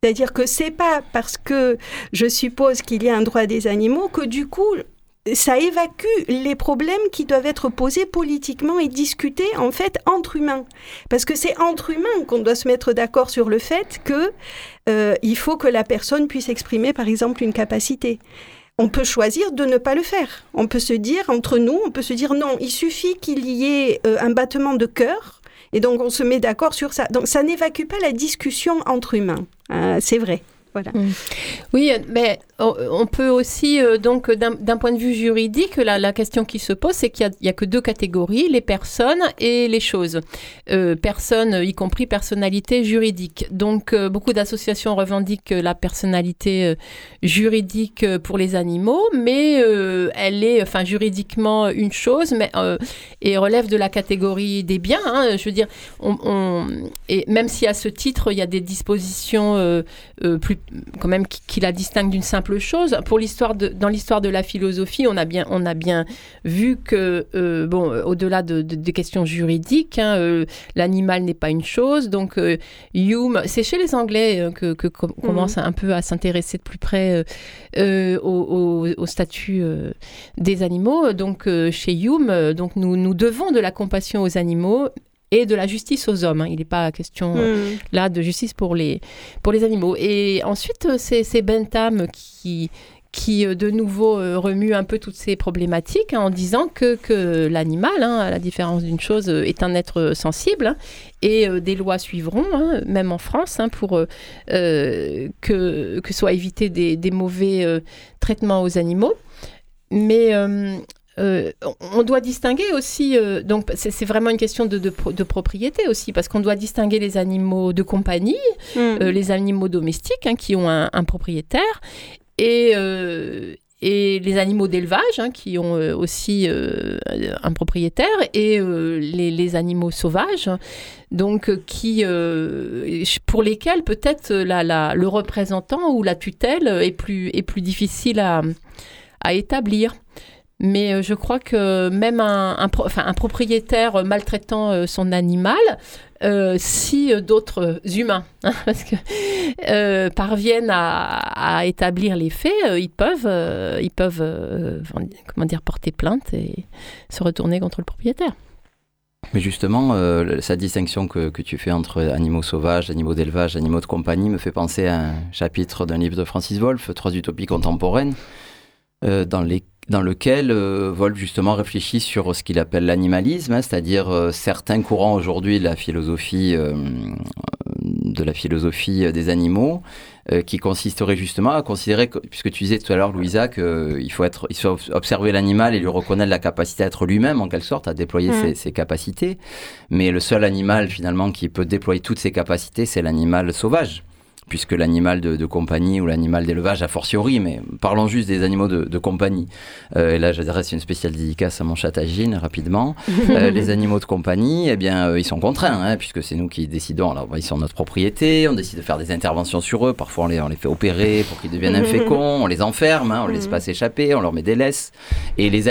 C'est-à-dire 0.03 0.33
que 0.33 0.45
c'est 0.45 0.71
pas 0.71 1.01
parce 1.13 1.37
que 1.37 1.77
je 2.11 2.27
suppose 2.27 2.81
qu'il 2.81 3.03
y 3.03 3.09
a 3.09 3.15
un 3.15 3.21
droit 3.21 3.45
des 3.45 3.67
animaux 3.67 4.09
que 4.09 4.25
du 4.25 4.47
coup 4.47 4.75
ça 5.31 5.57
évacue 5.57 6.05
les 6.27 6.55
problèmes 6.55 7.09
qui 7.13 7.23
doivent 7.23 7.45
être 7.45 7.69
posés 7.69 8.05
politiquement 8.05 8.79
et 8.79 8.89
discutés 8.89 9.47
en 9.55 9.71
fait 9.71 9.99
entre 10.05 10.35
humains. 10.35 10.65
Parce 11.09 11.23
que 11.23 11.35
c'est 11.35 11.57
entre 11.57 11.91
humains 11.91 12.25
qu'on 12.27 12.39
doit 12.39 12.55
se 12.55 12.67
mettre 12.67 12.91
d'accord 12.91 13.29
sur 13.29 13.47
le 13.47 13.59
fait 13.59 14.01
que 14.03 14.33
euh, 14.89 15.15
il 15.21 15.37
faut 15.37 15.55
que 15.55 15.69
la 15.69 15.85
personne 15.85 16.27
puisse 16.27 16.49
exprimer 16.49 16.91
par 16.91 17.07
exemple 17.07 17.41
une 17.41 17.53
capacité. 17.53 18.19
On 18.77 18.89
peut 18.89 19.05
choisir 19.05 19.53
de 19.53 19.63
ne 19.63 19.77
pas 19.77 19.95
le 19.95 20.03
faire. 20.03 20.43
On 20.53 20.67
peut 20.67 20.79
se 20.79 20.91
dire 20.91 21.29
entre 21.29 21.57
nous, 21.59 21.79
on 21.85 21.91
peut 21.91 22.01
se 22.01 22.13
dire 22.13 22.33
non, 22.33 22.57
il 22.59 22.71
suffit 22.71 23.15
qu'il 23.21 23.45
y 23.45 23.63
ait 23.63 24.01
euh, 24.05 24.17
un 24.19 24.31
battement 24.31 24.73
de 24.73 24.85
cœur 24.85 25.39
et 25.73 25.79
donc 25.79 26.01
on 26.01 26.09
se 26.09 26.23
met 26.23 26.39
d'accord 26.39 26.73
sur 26.73 26.93
ça. 26.93 27.05
Donc 27.11 27.27
ça 27.27 27.43
n'évacue 27.43 27.85
pas 27.85 27.99
la 28.01 28.11
discussion 28.11 28.79
entre 28.85 29.15
humains. 29.15 29.45
Euh, 29.71 29.97
c'est 29.99 30.19
vrai. 30.19 30.41
Mm. 30.81 31.11
Oui, 31.73 31.91
mais 32.07 32.39
on 32.59 33.05
peut 33.05 33.29
aussi, 33.29 33.81
euh, 33.81 33.97
donc, 33.97 34.31
d'un 34.31 34.77
point 34.77 34.91
de 34.91 34.97
vue 34.97 35.13
juridique, 35.13 35.77
la, 35.77 36.13
question 36.13 36.45
qui 36.45 36.59
se 36.59 36.73
pose, 36.73 36.93
c'est 36.93 37.09
qu'il 37.09 37.29
n'y 37.41 37.49
a, 37.49 37.53
que 37.53 37.65
deux 37.65 37.81
catégories, 37.81 38.47
les 38.49 38.61
personnes 38.61 39.21
et 39.39 39.67
les 39.67 39.79
choses. 39.79 40.21
Euh, 40.69 40.95
personnes, 40.95 41.61
y 41.63 41.73
compris 41.73 42.05
personnalité 42.05 42.83
juridique. 42.83 43.47
Donc, 43.51 43.93
euh, 43.93 44.09
beaucoup 44.09 44.33
d'associations 44.33 44.95
revendiquent 44.95 45.49
la 45.49 45.75
personnalité 45.75 46.75
juridique 47.23 48.05
pour 48.23 48.37
les 48.37 48.55
animaux, 48.55 49.03
mais 49.13 49.53
elle 50.15 50.43
est, 50.43 50.61
enfin, 50.61 50.83
juridiquement 50.83 51.69
une 51.69 51.91
chose, 51.91 52.31
mais 52.31 52.51
et 53.21 53.37
relève 53.37 53.67
de 53.67 53.77
la 53.77 53.89
catégorie 53.89 54.63
des 54.63 54.79
biens. 54.79 54.99
Hein. 55.05 55.37
je 55.37 55.43
veux 55.45 55.51
dire, 55.51 55.67
et 57.09 57.25
même 57.27 57.47
si 57.47 57.67
à 57.67 57.73
ce 57.73 57.87
titre, 57.87 58.31
il 58.31 58.37
y 58.37 58.41
a 58.41 58.47
des 58.47 58.61
dispositions 58.61 59.83
plus, 60.41 60.57
quand 60.99 61.07
même, 61.07 61.27
qui, 61.27 61.41
qui 61.45 61.59
la 61.59 61.71
distinguent 61.71 62.09
d'une 62.09 62.21
simple 62.21 62.57
chose. 62.59 62.97
Pour 63.05 63.19
l'histoire 63.19 63.55
de, 63.55 63.67
dans 63.67 63.89
l'histoire 63.89 64.21
de 64.21 64.29
la 64.29 64.43
philosophie, 64.43 65.05
on 65.07 65.17
a 65.17 65.25
bien, 65.25 65.45
on 65.49 65.65
a 65.65 65.73
bien 65.73 66.05
vu 66.45 66.77
que, 66.77 67.27
euh, 67.35 67.67
bon, 67.67 67.91
euh, 67.91 68.03
au-delà 68.03 68.41
de, 68.41 68.61
des 68.61 68.93
questions 68.93 69.25
juridiques, 69.25 69.99
hein, 69.99 70.15
euh, 70.17 70.45
l'animal 70.75 71.23
n'est 71.23 71.33
pas 71.33 71.49
une 71.49 71.63
chose. 71.63 72.09
Donc, 72.09 72.39
Hume, 72.93 73.41
c'est 73.45 73.63
chez 73.63 73.77
les 73.77 73.95
Anglais 73.95 74.49
que, 74.55 74.73
que 74.73 74.87
commence 74.87 75.57
mhm. 75.57 75.63
un 75.63 75.71
peu 75.71 75.93
à 75.93 76.01
s'intéresser 76.01 76.57
de 76.57 76.63
plus 76.63 76.77
près 76.77 77.25
au, 77.77 78.87
au, 78.97 79.05
statut 79.05 79.63
des 80.37 80.63
animaux. 80.63 81.13
Donc, 81.13 81.47
chez 81.71 81.93
Hume, 81.93 82.53
donc 82.53 82.75
nous, 82.75 82.95
nous 82.95 83.13
devons 83.13 83.51
de 83.51 83.59
la 83.59 83.71
compassion 83.71 84.23
aux 84.23 84.37
animaux 84.37 84.89
et 85.33 85.47
de 85.47 85.55
la 85.55 85.65
justice 85.65 86.07
aux 86.07 86.23
hommes. 86.23 86.41
Hein. 86.41 86.47
Il 86.47 86.59
n'est 86.59 86.65
pas 86.65 86.91
question 86.91 87.35
hmm. 87.35 87.77
là 87.91 88.09
de 88.09 88.21
justice 88.21 88.53
pour 88.53 88.75
les, 88.75 89.01
pour 89.41 89.51
les 89.51 89.63
animaux. 89.63 89.95
Et 89.97 90.41
ensuite, 90.43 90.85
euh, 90.85 90.97
c'est 90.97 91.41
Bentham 91.41 92.05
qui, 92.13 92.69
qui 93.11 93.43
euh, 93.43 93.55
de 93.55 93.71
nouveau 93.71 94.19
euh, 94.19 94.37
remue 94.37 94.75
un 94.75 94.83
peu 94.83 94.99
toutes 94.99 95.15
ces 95.15 95.35
problématiques 95.35 96.13
hein, 96.13 96.19
en 96.19 96.29
disant 96.29 96.67
que, 96.67 96.95
que 96.95 97.47
l'animal, 97.47 98.03
hein, 98.03 98.19
à 98.19 98.29
la 98.29 98.37
différence 98.37 98.83
d'une 98.83 98.99
chose, 98.99 99.27
est 99.27 99.63
un 99.63 99.73
être 99.73 100.13
sensible 100.13 100.75
et 101.23 101.47
des 101.61 101.75
lois 101.75 101.97
suivront, 101.97 102.45
même 102.85 103.11
en 103.11 103.17
France, 103.17 103.57
pour 103.71 103.99
que, 104.47 105.29
que 105.99 106.13
soit 106.13 106.33
évité 106.33 106.69
des, 106.69 106.97
des 106.97 107.11
mauvais 107.11 107.81
traitements 108.19 108.61
aux 108.61 108.77
animaux. 108.77 109.13
Mais 109.89 110.33
euh, 111.19 111.51
on 111.93 112.01
doit 112.03 112.21
distinguer 112.21 112.71
aussi, 112.73 113.17
euh, 113.17 113.43
donc 113.43 113.71
c'est 113.75 114.05
vraiment 114.05 114.31
une 114.31 114.37
question 114.37 114.65
de, 114.65 114.89
propriété 115.23 115.87
aussi, 115.87 116.11
parce 116.11 116.27
qu'on 116.27 116.39
doit 116.39 116.55
distinguer 116.55 116.99
les 116.99 117.17
animaux 117.17 117.71
de 117.71 117.83
compagnie, 117.83 118.37
mm. 118.75 118.79
euh, 118.79 119.11
les 119.11 119.29
animaux 119.29 119.69
domestiques 119.69 120.25
hein, 120.25 120.35
qui 120.35 120.55
ont 120.55 120.69
un, 120.69 121.03
propriétaire, 121.03 121.81
et, 122.39 122.73
et 123.81 124.19
les 124.19 124.37
animaux 124.37 124.67
d'élevage 124.67 125.19
hein, 125.19 125.29
qui 125.29 125.59
ont 125.59 125.73
aussi 125.73 126.47
un 126.47 127.51
propriétaire, 127.53 128.07
et 128.33 128.59
les, 128.59 129.55
animaux 129.55 129.91
sauvages, 129.91 130.49
donc 131.11 131.51
qui, 131.65 132.03
pour 133.27 133.43
lesquels 133.43 133.83
peut-être 133.83 134.33
le 134.33 135.05
représentant 135.05 135.91
ou 135.93 136.01
la 136.01 136.15
tutelle 136.15 136.67
est 136.81 136.91
plus, 136.91 137.29
est 137.33 137.43
plus 137.43 137.61
difficile 137.61 138.19
à, 138.19 138.41
à 139.23 139.33
établir. 139.33 139.93
Mais 140.63 140.93
euh, 140.93 141.01
je 141.01 141.13
crois 141.13 141.39
que 141.39 141.89
même 141.89 142.21
un, 142.21 142.69
propriétaire 142.69 144.05
maltraitant 144.05 144.71
euh, 144.71 144.87
son 144.87 145.11
animal, 145.11 145.57
euh, 146.23 146.55
si 146.57 147.13
d'autres 147.21 147.81
humains 147.83 148.23
hein, 148.43 148.53
parviennent 150.15 150.71
à, 150.71 151.65
établir 151.65 152.15
les 152.15 152.29
faits, 152.29 152.53
ils 152.77 152.89
peuvent, 152.89 153.29
ils 153.81 153.91
peuvent 153.91 154.23
comment 155.27 155.45
dire, 155.45 155.61
porter 155.61 155.91
plainte 155.91 156.33
et 156.33 156.65
se 157.09 157.23
retourner 157.23 157.59
contre 157.59 157.81
le 157.81 157.85
propriétaire. 157.85 158.33
Mais 159.33 159.41
justement, 159.41 159.95
cette 160.39 160.59
distinction 160.59 161.07
que, 161.07 161.29
que, 161.29 161.41
tu 161.41 161.57
fais 161.57 161.71
entre 161.71 162.01
animaux 162.01 162.43
sauvages, 162.43 162.89
animaux 162.89 163.15
d'élevage, 163.15 163.57
animaux 163.57 163.81
de 163.81 163.85
compagnie 163.85 164.29
me 164.29 164.37
fait 164.37 164.51
penser 164.51 164.87
à 164.87 164.99
un 164.99 165.13
chapitre 165.33 165.85
d'un 165.85 165.97
livre 165.97 166.15
de 166.15 166.23
Francis 166.23 166.59
Wolff, 166.59 166.93
Trois 166.93 167.13
utopies 167.13 167.47
contemporaines, 167.47 168.13
dans 169.01 169.41
les 169.41 169.63
dans 169.89 170.01
lequel 170.01 170.51
euh, 170.51 170.91
Wolf 170.91 171.17
justement 171.17 171.55
réfléchit 171.55 171.99
sur 171.99 172.35
ce 172.35 172.43
qu'il 172.43 172.59
appelle 172.59 172.85
l'animalisme, 172.85 173.53
hein, 173.53 173.61
c'est-à-dire 173.61 174.09
euh, 174.09 174.31
certains 174.31 174.81
courants 174.81 175.13
aujourd'hui 175.13 175.59
de 175.59 175.63
la 175.63 175.75
philosophie 175.75 176.55
euh, 176.55 176.73
de 177.81 178.23
la 178.23 178.33
philosophie 178.33 179.11
des 179.11 179.29
animaux, 179.29 179.81
qui 180.45 180.57
consisterait 180.57 181.17
justement 181.17 181.51
à 181.51 181.61
considérer, 181.63 182.07
que, 182.07 182.19
puisque 182.19 182.49
tu 182.49 182.63
disais 182.63 182.79
tout 182.79 182.93
à 182.93 182.95
l'heure, 182.95 183.11
Louisa, 183.11 183.49
qu'il 183.49 184.09
faut, 184.11 184.23
être, 184.23 184.47
il 184.49 184.55
faut 184.55 184.77
observer 184.91 185.33
l'animal 185.33 185.75
et 185.75 185.79
lui 185.79 185.87
reconnaître 185.87 186.29
la 186.29 186.39
capacité 186.39 186.83
à 186.83 186.87
être 186.87 187.05
lui-même, 187.05 187.41
en 187.41 187.49
quelque 187.49 187.65
sorte, 187.65 187.89
à 187.89 187.93
déployer 187.93 188.29
mm. 188.29 188.41
ses, 188.41 188.55
ses, 188.55 188.71
capacités. 188.71 189.37
Mais 189.89 190.11
le 190.11 190.21
seul 190.21 190.45
animal, 190.45 190.87
finalement, 190.87 191.31
qui 191.31 191.49
peut 191.49 191.65
déployer 191.65 191.99
toutes 191.99 192.19
ses 192.19 192.31
capacités, 192.31 192.85
c'est 192.85 193.01
l'animal 193.01 193.53
sauvage 193.53 194.03
puisque 194.49 194.73
l'animal 194.73 195.21
de, 195.21 195.45
compagnie 195.45 196.01
ou 196.01 196.05
l'animal 196.05 196.45
d'élevage 196.45 196.81
a 196.81 196.87
fortiori, 196.87 197.39
mais 197.39 197.61
parlons 197.81 198.07
juste 198.07 198.27
des 198.27 198.43
animaux 198.43 198.67
de, 198.67 198.97
compagnie. 198.97 199.47
Euh, 199.95 200.15
et 200.15 200.19
là, 200.19 200.31
j'adresse 200.31 200.71
une 200.71 200.79
spéciale 200.79 201.13
dédicace 201.13 201.59
à 201.59 201.63
mon 201.63 201.75
chat 201.75 201.97
Agine 201.97 202.35
rapidement. 202.35 202.95
Euh, 203.29 203.49
les 203.51 203.69
animaux 203.69 203.99
de 203.99 204.05
compagnie, 204.05 204.69
eh 204.69 204.77
bien, 204.77 205.09
euh, 205.09 205.19
ils 205.19 205.23
sont 205.25 205.39
contraints, 205.39 205.81
hein, 205.81 205.97
puisque 205.97 206.23
c'est 206.23 206.35
nous 206.35 206.47
qui 206.47 206.67
décidons. 206.67 207.11
Alors, 207.11 207.27
ils 207.35 207.43
sont 207.43 207.57
notre 207.57 207.73
propriété, 207.73 208.47
on 208.47 208.53
décide 208.53 208.79
de 208.79 208.83
faire 208.83 208.97
des 208.97 209.11
interventions 209.11 209.61
sur 209.61 209.87
eux. 209.87 209.93
Parfois, 209.93 210.25
on 210.25 210.27
les, 210.27 210.41
on 210.41 210.47
les 210.47 210.55
fait 210.55 210.67
opérer 210.67 211.25
pour 211.27 211.39
qu'ils 211.41 211.51
deviennent 211.51 211.75
inféconds, 211.75 212.15
on 212.43 212.47
les 212.47 212.61
enferme, 212.61 213.11
hein, 213.11 213.21
on 213.23 213.27
les 213.27 213.35
laisse 213.35 213.47
pas 213.47 213.59
s'échapper, 213.59 214.15
on 214.15 214.21
leur 214.21 214.33
met 214.33 214.43
des 214.43 214.55
laisses. 214.55 214.91
Et 215.37 215.49
les 215.49 215.63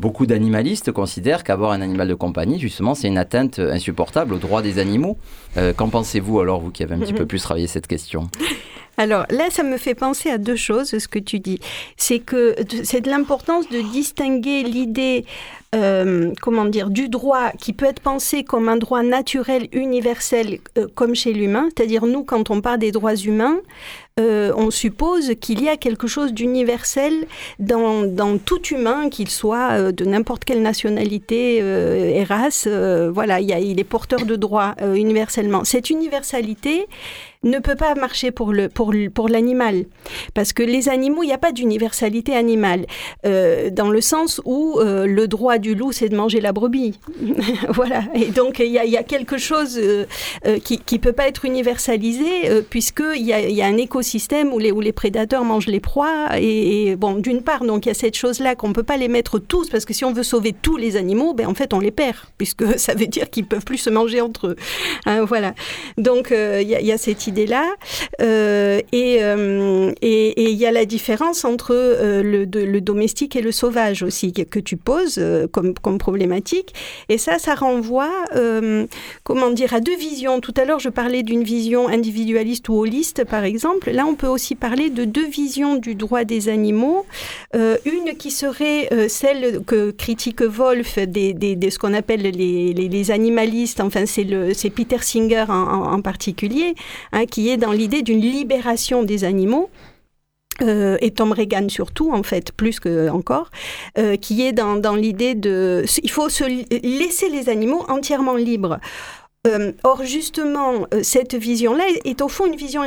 beaucoup 0.00 0.26
d'animalistes 0.26 0.90
considèrent 0.90 1.44
qu'avoir 1.44 1.72
un 1.72 1.80
animal 1.80 2.08
de 2.08 2.14
compagnie, 2.14 2.58
justement, 2.58 2.94
c'est 2.94 3.08
une 3.08 3.18
atteinte 3.18 3.58
insupportable 3.58 4.34
aux 4.34 4.38
droits 4.38 4.62
des 4.62 4.78
animaux. 4.78 5.16
Qu'en 5.76 5.88
pensez-vous 5.88 6.40
alors, 6.40 6.60
vous 6.60 6.70
qui 6.70 6.82
avez 6.82 6.94
un 6.94 6.98
petit 6.98 7.14
peu 7.14 7.24
plus 7.24 7.40
travaillé 7.40 7.66
cette 7.66 7.86
question? 7.86 8.05
Alors 8.98 9.26
là, 9.30 9.50
ça 9.50 9.62
me 9.62 9.76
fait 9.76 9.94
penser 9.94 10.30
à 10.30 10.38
deux 10.38 10.56
choses, 10.56 10.98
ce 10.98 11.08
que 11.08 11.18
tu 11.18 11.38
dis. 11.38 11.60
C'est 11.96 12.18
que 12.18 12.54
c'est 12.82 13.00
de 13.00 13.10
l'importance 13.10 13.68
de 13.68 13.80
distinguer 13.80 14.62
l'idée, 14.62 15.26
euh, 15.74 16.32
comment 16.40 16.64
dire, 16.64 16.88
du 16.88 17.08
droit 17.08 17.50
qui 17.50 17.74
peut 17.74 17.84
être 17.84 18.00
pensé 18.00 18.42
comme 18.42 18.68
un 18.68 18.76
droit 18.76 19.02
naturel, 19.02 19.68
universel, 19.72 20.60
euh, 20.78 20.86
comme 20.94 21.14
chez 21.14 21.34
l'humain. 21.34 21.68
C'est-à-dire, 21.76 22.06
nous, 22.06 22.24
quand 22.24 22.50
on 22.50 22.62
parle 22.62 22.78
des 22.78 22.92
droits 22.92 23.16
humains, 23.16 23.58
euh, 24.18 24.50
on 24.56 24.70
suppose 24.70 25.34
qu'il 25.38 25.62
y 25.62 25.68
a 25.68 25.76
quelque 25.76 26.06
chose 26.06 26.32
d'universel 26.32 27.26
dans, 27.58 28.38
tout 28.38 28.62
humain, 28.68 29.10
qu'il 29.10 29.28
soit 29.28 29.92
de 29.92 30.04
n'importe 30.06 30.46
quelle 30.46 30.62
nationalité 30.62 31.56
et 31.56 32.24
race. 32.24 32.66
voilà, 32.66 33.40
il, 33.40 33.50
il 33.50 33.78
est 33.78 33.84
porteur 33.84 34.24
de 34.24 34.36
droits 34.36 34.74
universellement. 34.94 35.64
Cette 35.64 35.90
universalité, 35.90 36.86
ne 37.42 37.58
peut 37.58 37.76
pas 37.76 37.94
marcher 37.94 38.30
pour 38.30 38.52
le 38.52 38.68
pour 38.68 38.92
pour 39.14 39.28
l'animal. 39.28 39.84
Parce 40.34 40.52
que 40.52 40.62
les 40.62 40.88
animaux 40.88 41.22
il 41.22 41.26
n'y 41.26 41.32
a 41.32 41.38
pas 41.38 41.52
d'universalité 41.52 42.34
animale 42.34 42.86
euh, 43.24 43.70
dans 43.70 43.90
le 43.90 44.00
sens 44.00 44.40
où 44.44 44.78
euh, 44.78 45.06
le 45.06 45.28
droit 45.28 45.58
du 45.58 45.74
loup 45.74 45.92
c'est 45.92 46.08
de 46.08 46.16
manger 46.16 46.40
la 46.40 46.52
brebis. 46.52 46.98
Voilà. 47.68 48.04
Et 48.14 48.26
donc 48.26 48.58
il 48.58 48.70
y 48.70 48.78
a, 48.78 48.84
y 48.84 48.96
a, 48.96 49.02
quelque 49.02 49.38
chose 49.38 49.78
euh, 49.78 50.04
qui 50.64 50.78
qui 50.78 50.98
peut 50.98 51.12
pas 51.12 51.28
être 51.28 51.44
universalisé 51.44 52.24
puisque 52.70 53.02
il 53.14 53.22
y 53.22 53.32
a, 53.32 53.40
y 53.40 53.62
a, 53.62 53.66
un 53.66 53.76
écosystème 53.76 54.52
où 54.52 54.58
les 54.58 54.72
où 54.72 54.80
les 54.80 54.92
prédateurs 54.92 55.44
mangent 55.44 55.66
les 55.66 55.80
proies. 55.80 56.28
Et, 56.38 56.96
bon 56.96 57.14
d'une 57.14 57.42
part 57.42 57.64
donc 57.64 57.86
il 57.86 57.88
y 57.88 57.92
a 57.92 57.94
cette 57.94 58.16
chose 58.16 58.40
là 58.40 58.54
qu'on 58.54 58.72
peut 58.72 58.82
pas 58.82 58.96
les 58.96 59.08
mettre 59.08 59.38
tous 59.38 59.68
parce 59.68 59.84
que 59.84 59.92
si 59.92 60.04
on 60.04 60.12
veut 60.12 60.22
sauver 60.22 60.52
tous 60.52 60.76
les 60.76 60.96
animaux 60.96 61.34
ben 61.34 61.46
en 61.46 61.54
fait 61.54 61.74
on 61.74 61.80
les 61.80 61.90
perd 61.90 62.16
puisque 62.38 62.78
ça 62.78 62.94
veut 62.94 63.06
dire 63.06 63.30
qu'ils 63.30 63.46
peuvent 63.46 63.64
plus 63.64 63.78
se 63.78 63.90
manger 63.90 64.20
entre 64.20 64.48
eux. 64.48 64.56
Hein, 65.06 65.24
voilà. 65.24 65.54
Donc 65.98 66.28
il 66.30 66.68
y, 66.68 66.86
y 66.86 66.92
a 66.92 66.98
cette 66.98 67.25
idée 67.26 67.46
là 67.46 67.66
euh, 68.20 68.80
euh, 68.94 69.92
et 70.02 70.50
il 70.50 70.56
y 70.56 70.66
a 70.66 70.72
la 70.72 70.84
différence 70.84 71.44
entre 71.44 71.72
euh, 71.74 72.22
le, 72.22 72.80
domestique 72.80 73.36
et 73.36 73.40
le 73.40 73.52
sauvage 73.52 74.02
aussi 74.02 74.32
que, 74.32 74.58
tu 74.58 74.76
poses 74.76 75.20
comme, 75.52 75.74
comme, 75.74 75.98
problématique. 75.98 76.74
Et 77.08 77.18
ça, 77.18 77.38
ça 77.38 77.54
renvoie, 77.54 78.10
comment 79.24 79.50
dire, 79.50 79.74
à 79.74 79.80
deux 79.80 79.96
visions. 79.96 80.40
Tout 80.40 80.54
à 80.56 80.64
l'heure, 80.64 80.78
je 80.78 80.88
parlais 80.88 81.22
d'une 81.22 81.42
vision 81.42 81.88
individualiste 81.88 82.68
ou 82.68 82.74
holiste, 82.74 83.24
par 83.24 83.44
exemple. 83.44 83.90
Là, 83.90 84.06
on 84.06 84.14
peut 84.14 84.26
aussi 84.26 84.54
parler 84.54 84.90
de 84.90 85.04
deux 85.04 85.26
visions 85.26 85.76
du 85.76 85.94
droit 85.94 86.24
des 86.24 86.48
animaux. 86.48 87.06
une 87.54 88.16
qui 88.18 88.30
serait 88.30 89.08
celle 89.08 89.62
que 89.64 89.90
critique 89.90 90.42
Wolf 90.42 90.98
des, 90.98 91.32
des, 91.34 91.70
ce 91.70 91.78
qu'on 91.78 91.94
appelle 91.94 92.22
les, 92.22 93.10
animalistes. 93.10 93.80
Enfin, 93.80 94.04
c'est 94.06 94.70
Peter 94.70 94.98
Singer 95.00 95.44
en, 95.48 95.92
en 95.92 96.00
particulier, 96.02 96.74
hein, 97.16 97.26
qui 97.26 97.48
est 97.48 97.56
dans 97.56 97.72
l'idée 97.72 98.02
d'une 98.02 98.20
libération 98.20 99.02
des 99.02 99.24
animaux. 99.24 99.70
Euh, 100.62 100.96
et 101.00 101.10
Tom 101.10 101.32
Reagan 101.32 101.68
surtout, 101.68 102.12
en 102.12 102.22
fait, 102.22 102.52
plus 102.52 102.80
que 102.80 103.10
encore, 103.10 103.50
euh, 103.98 104.16
qui 104.16 104.42
est 104.42 104.52
dans, 104.52 104.76
dans 104.76 104.94
l'idée 104.94 105.34
de... 105.34 105.84
Il 106.02 106.10
faut 106.10 106.28
se 106.28 106.44
laisser 106.82 107.28
les 107.28 107.48
animaux 107.48 107.84
entièrement 107.88 108.36
libres. 108.36 108.78
Euh, 109.46 109.72
or, 109.84 110.02
justement, 110.02 110.86
cette 111.02 111.34
vision-là 111.34 111.84
est 112.04 112.20
au 112.20 112.28
fond 112.28 112.46
une 112.46 112.56
vision 112.56 112.82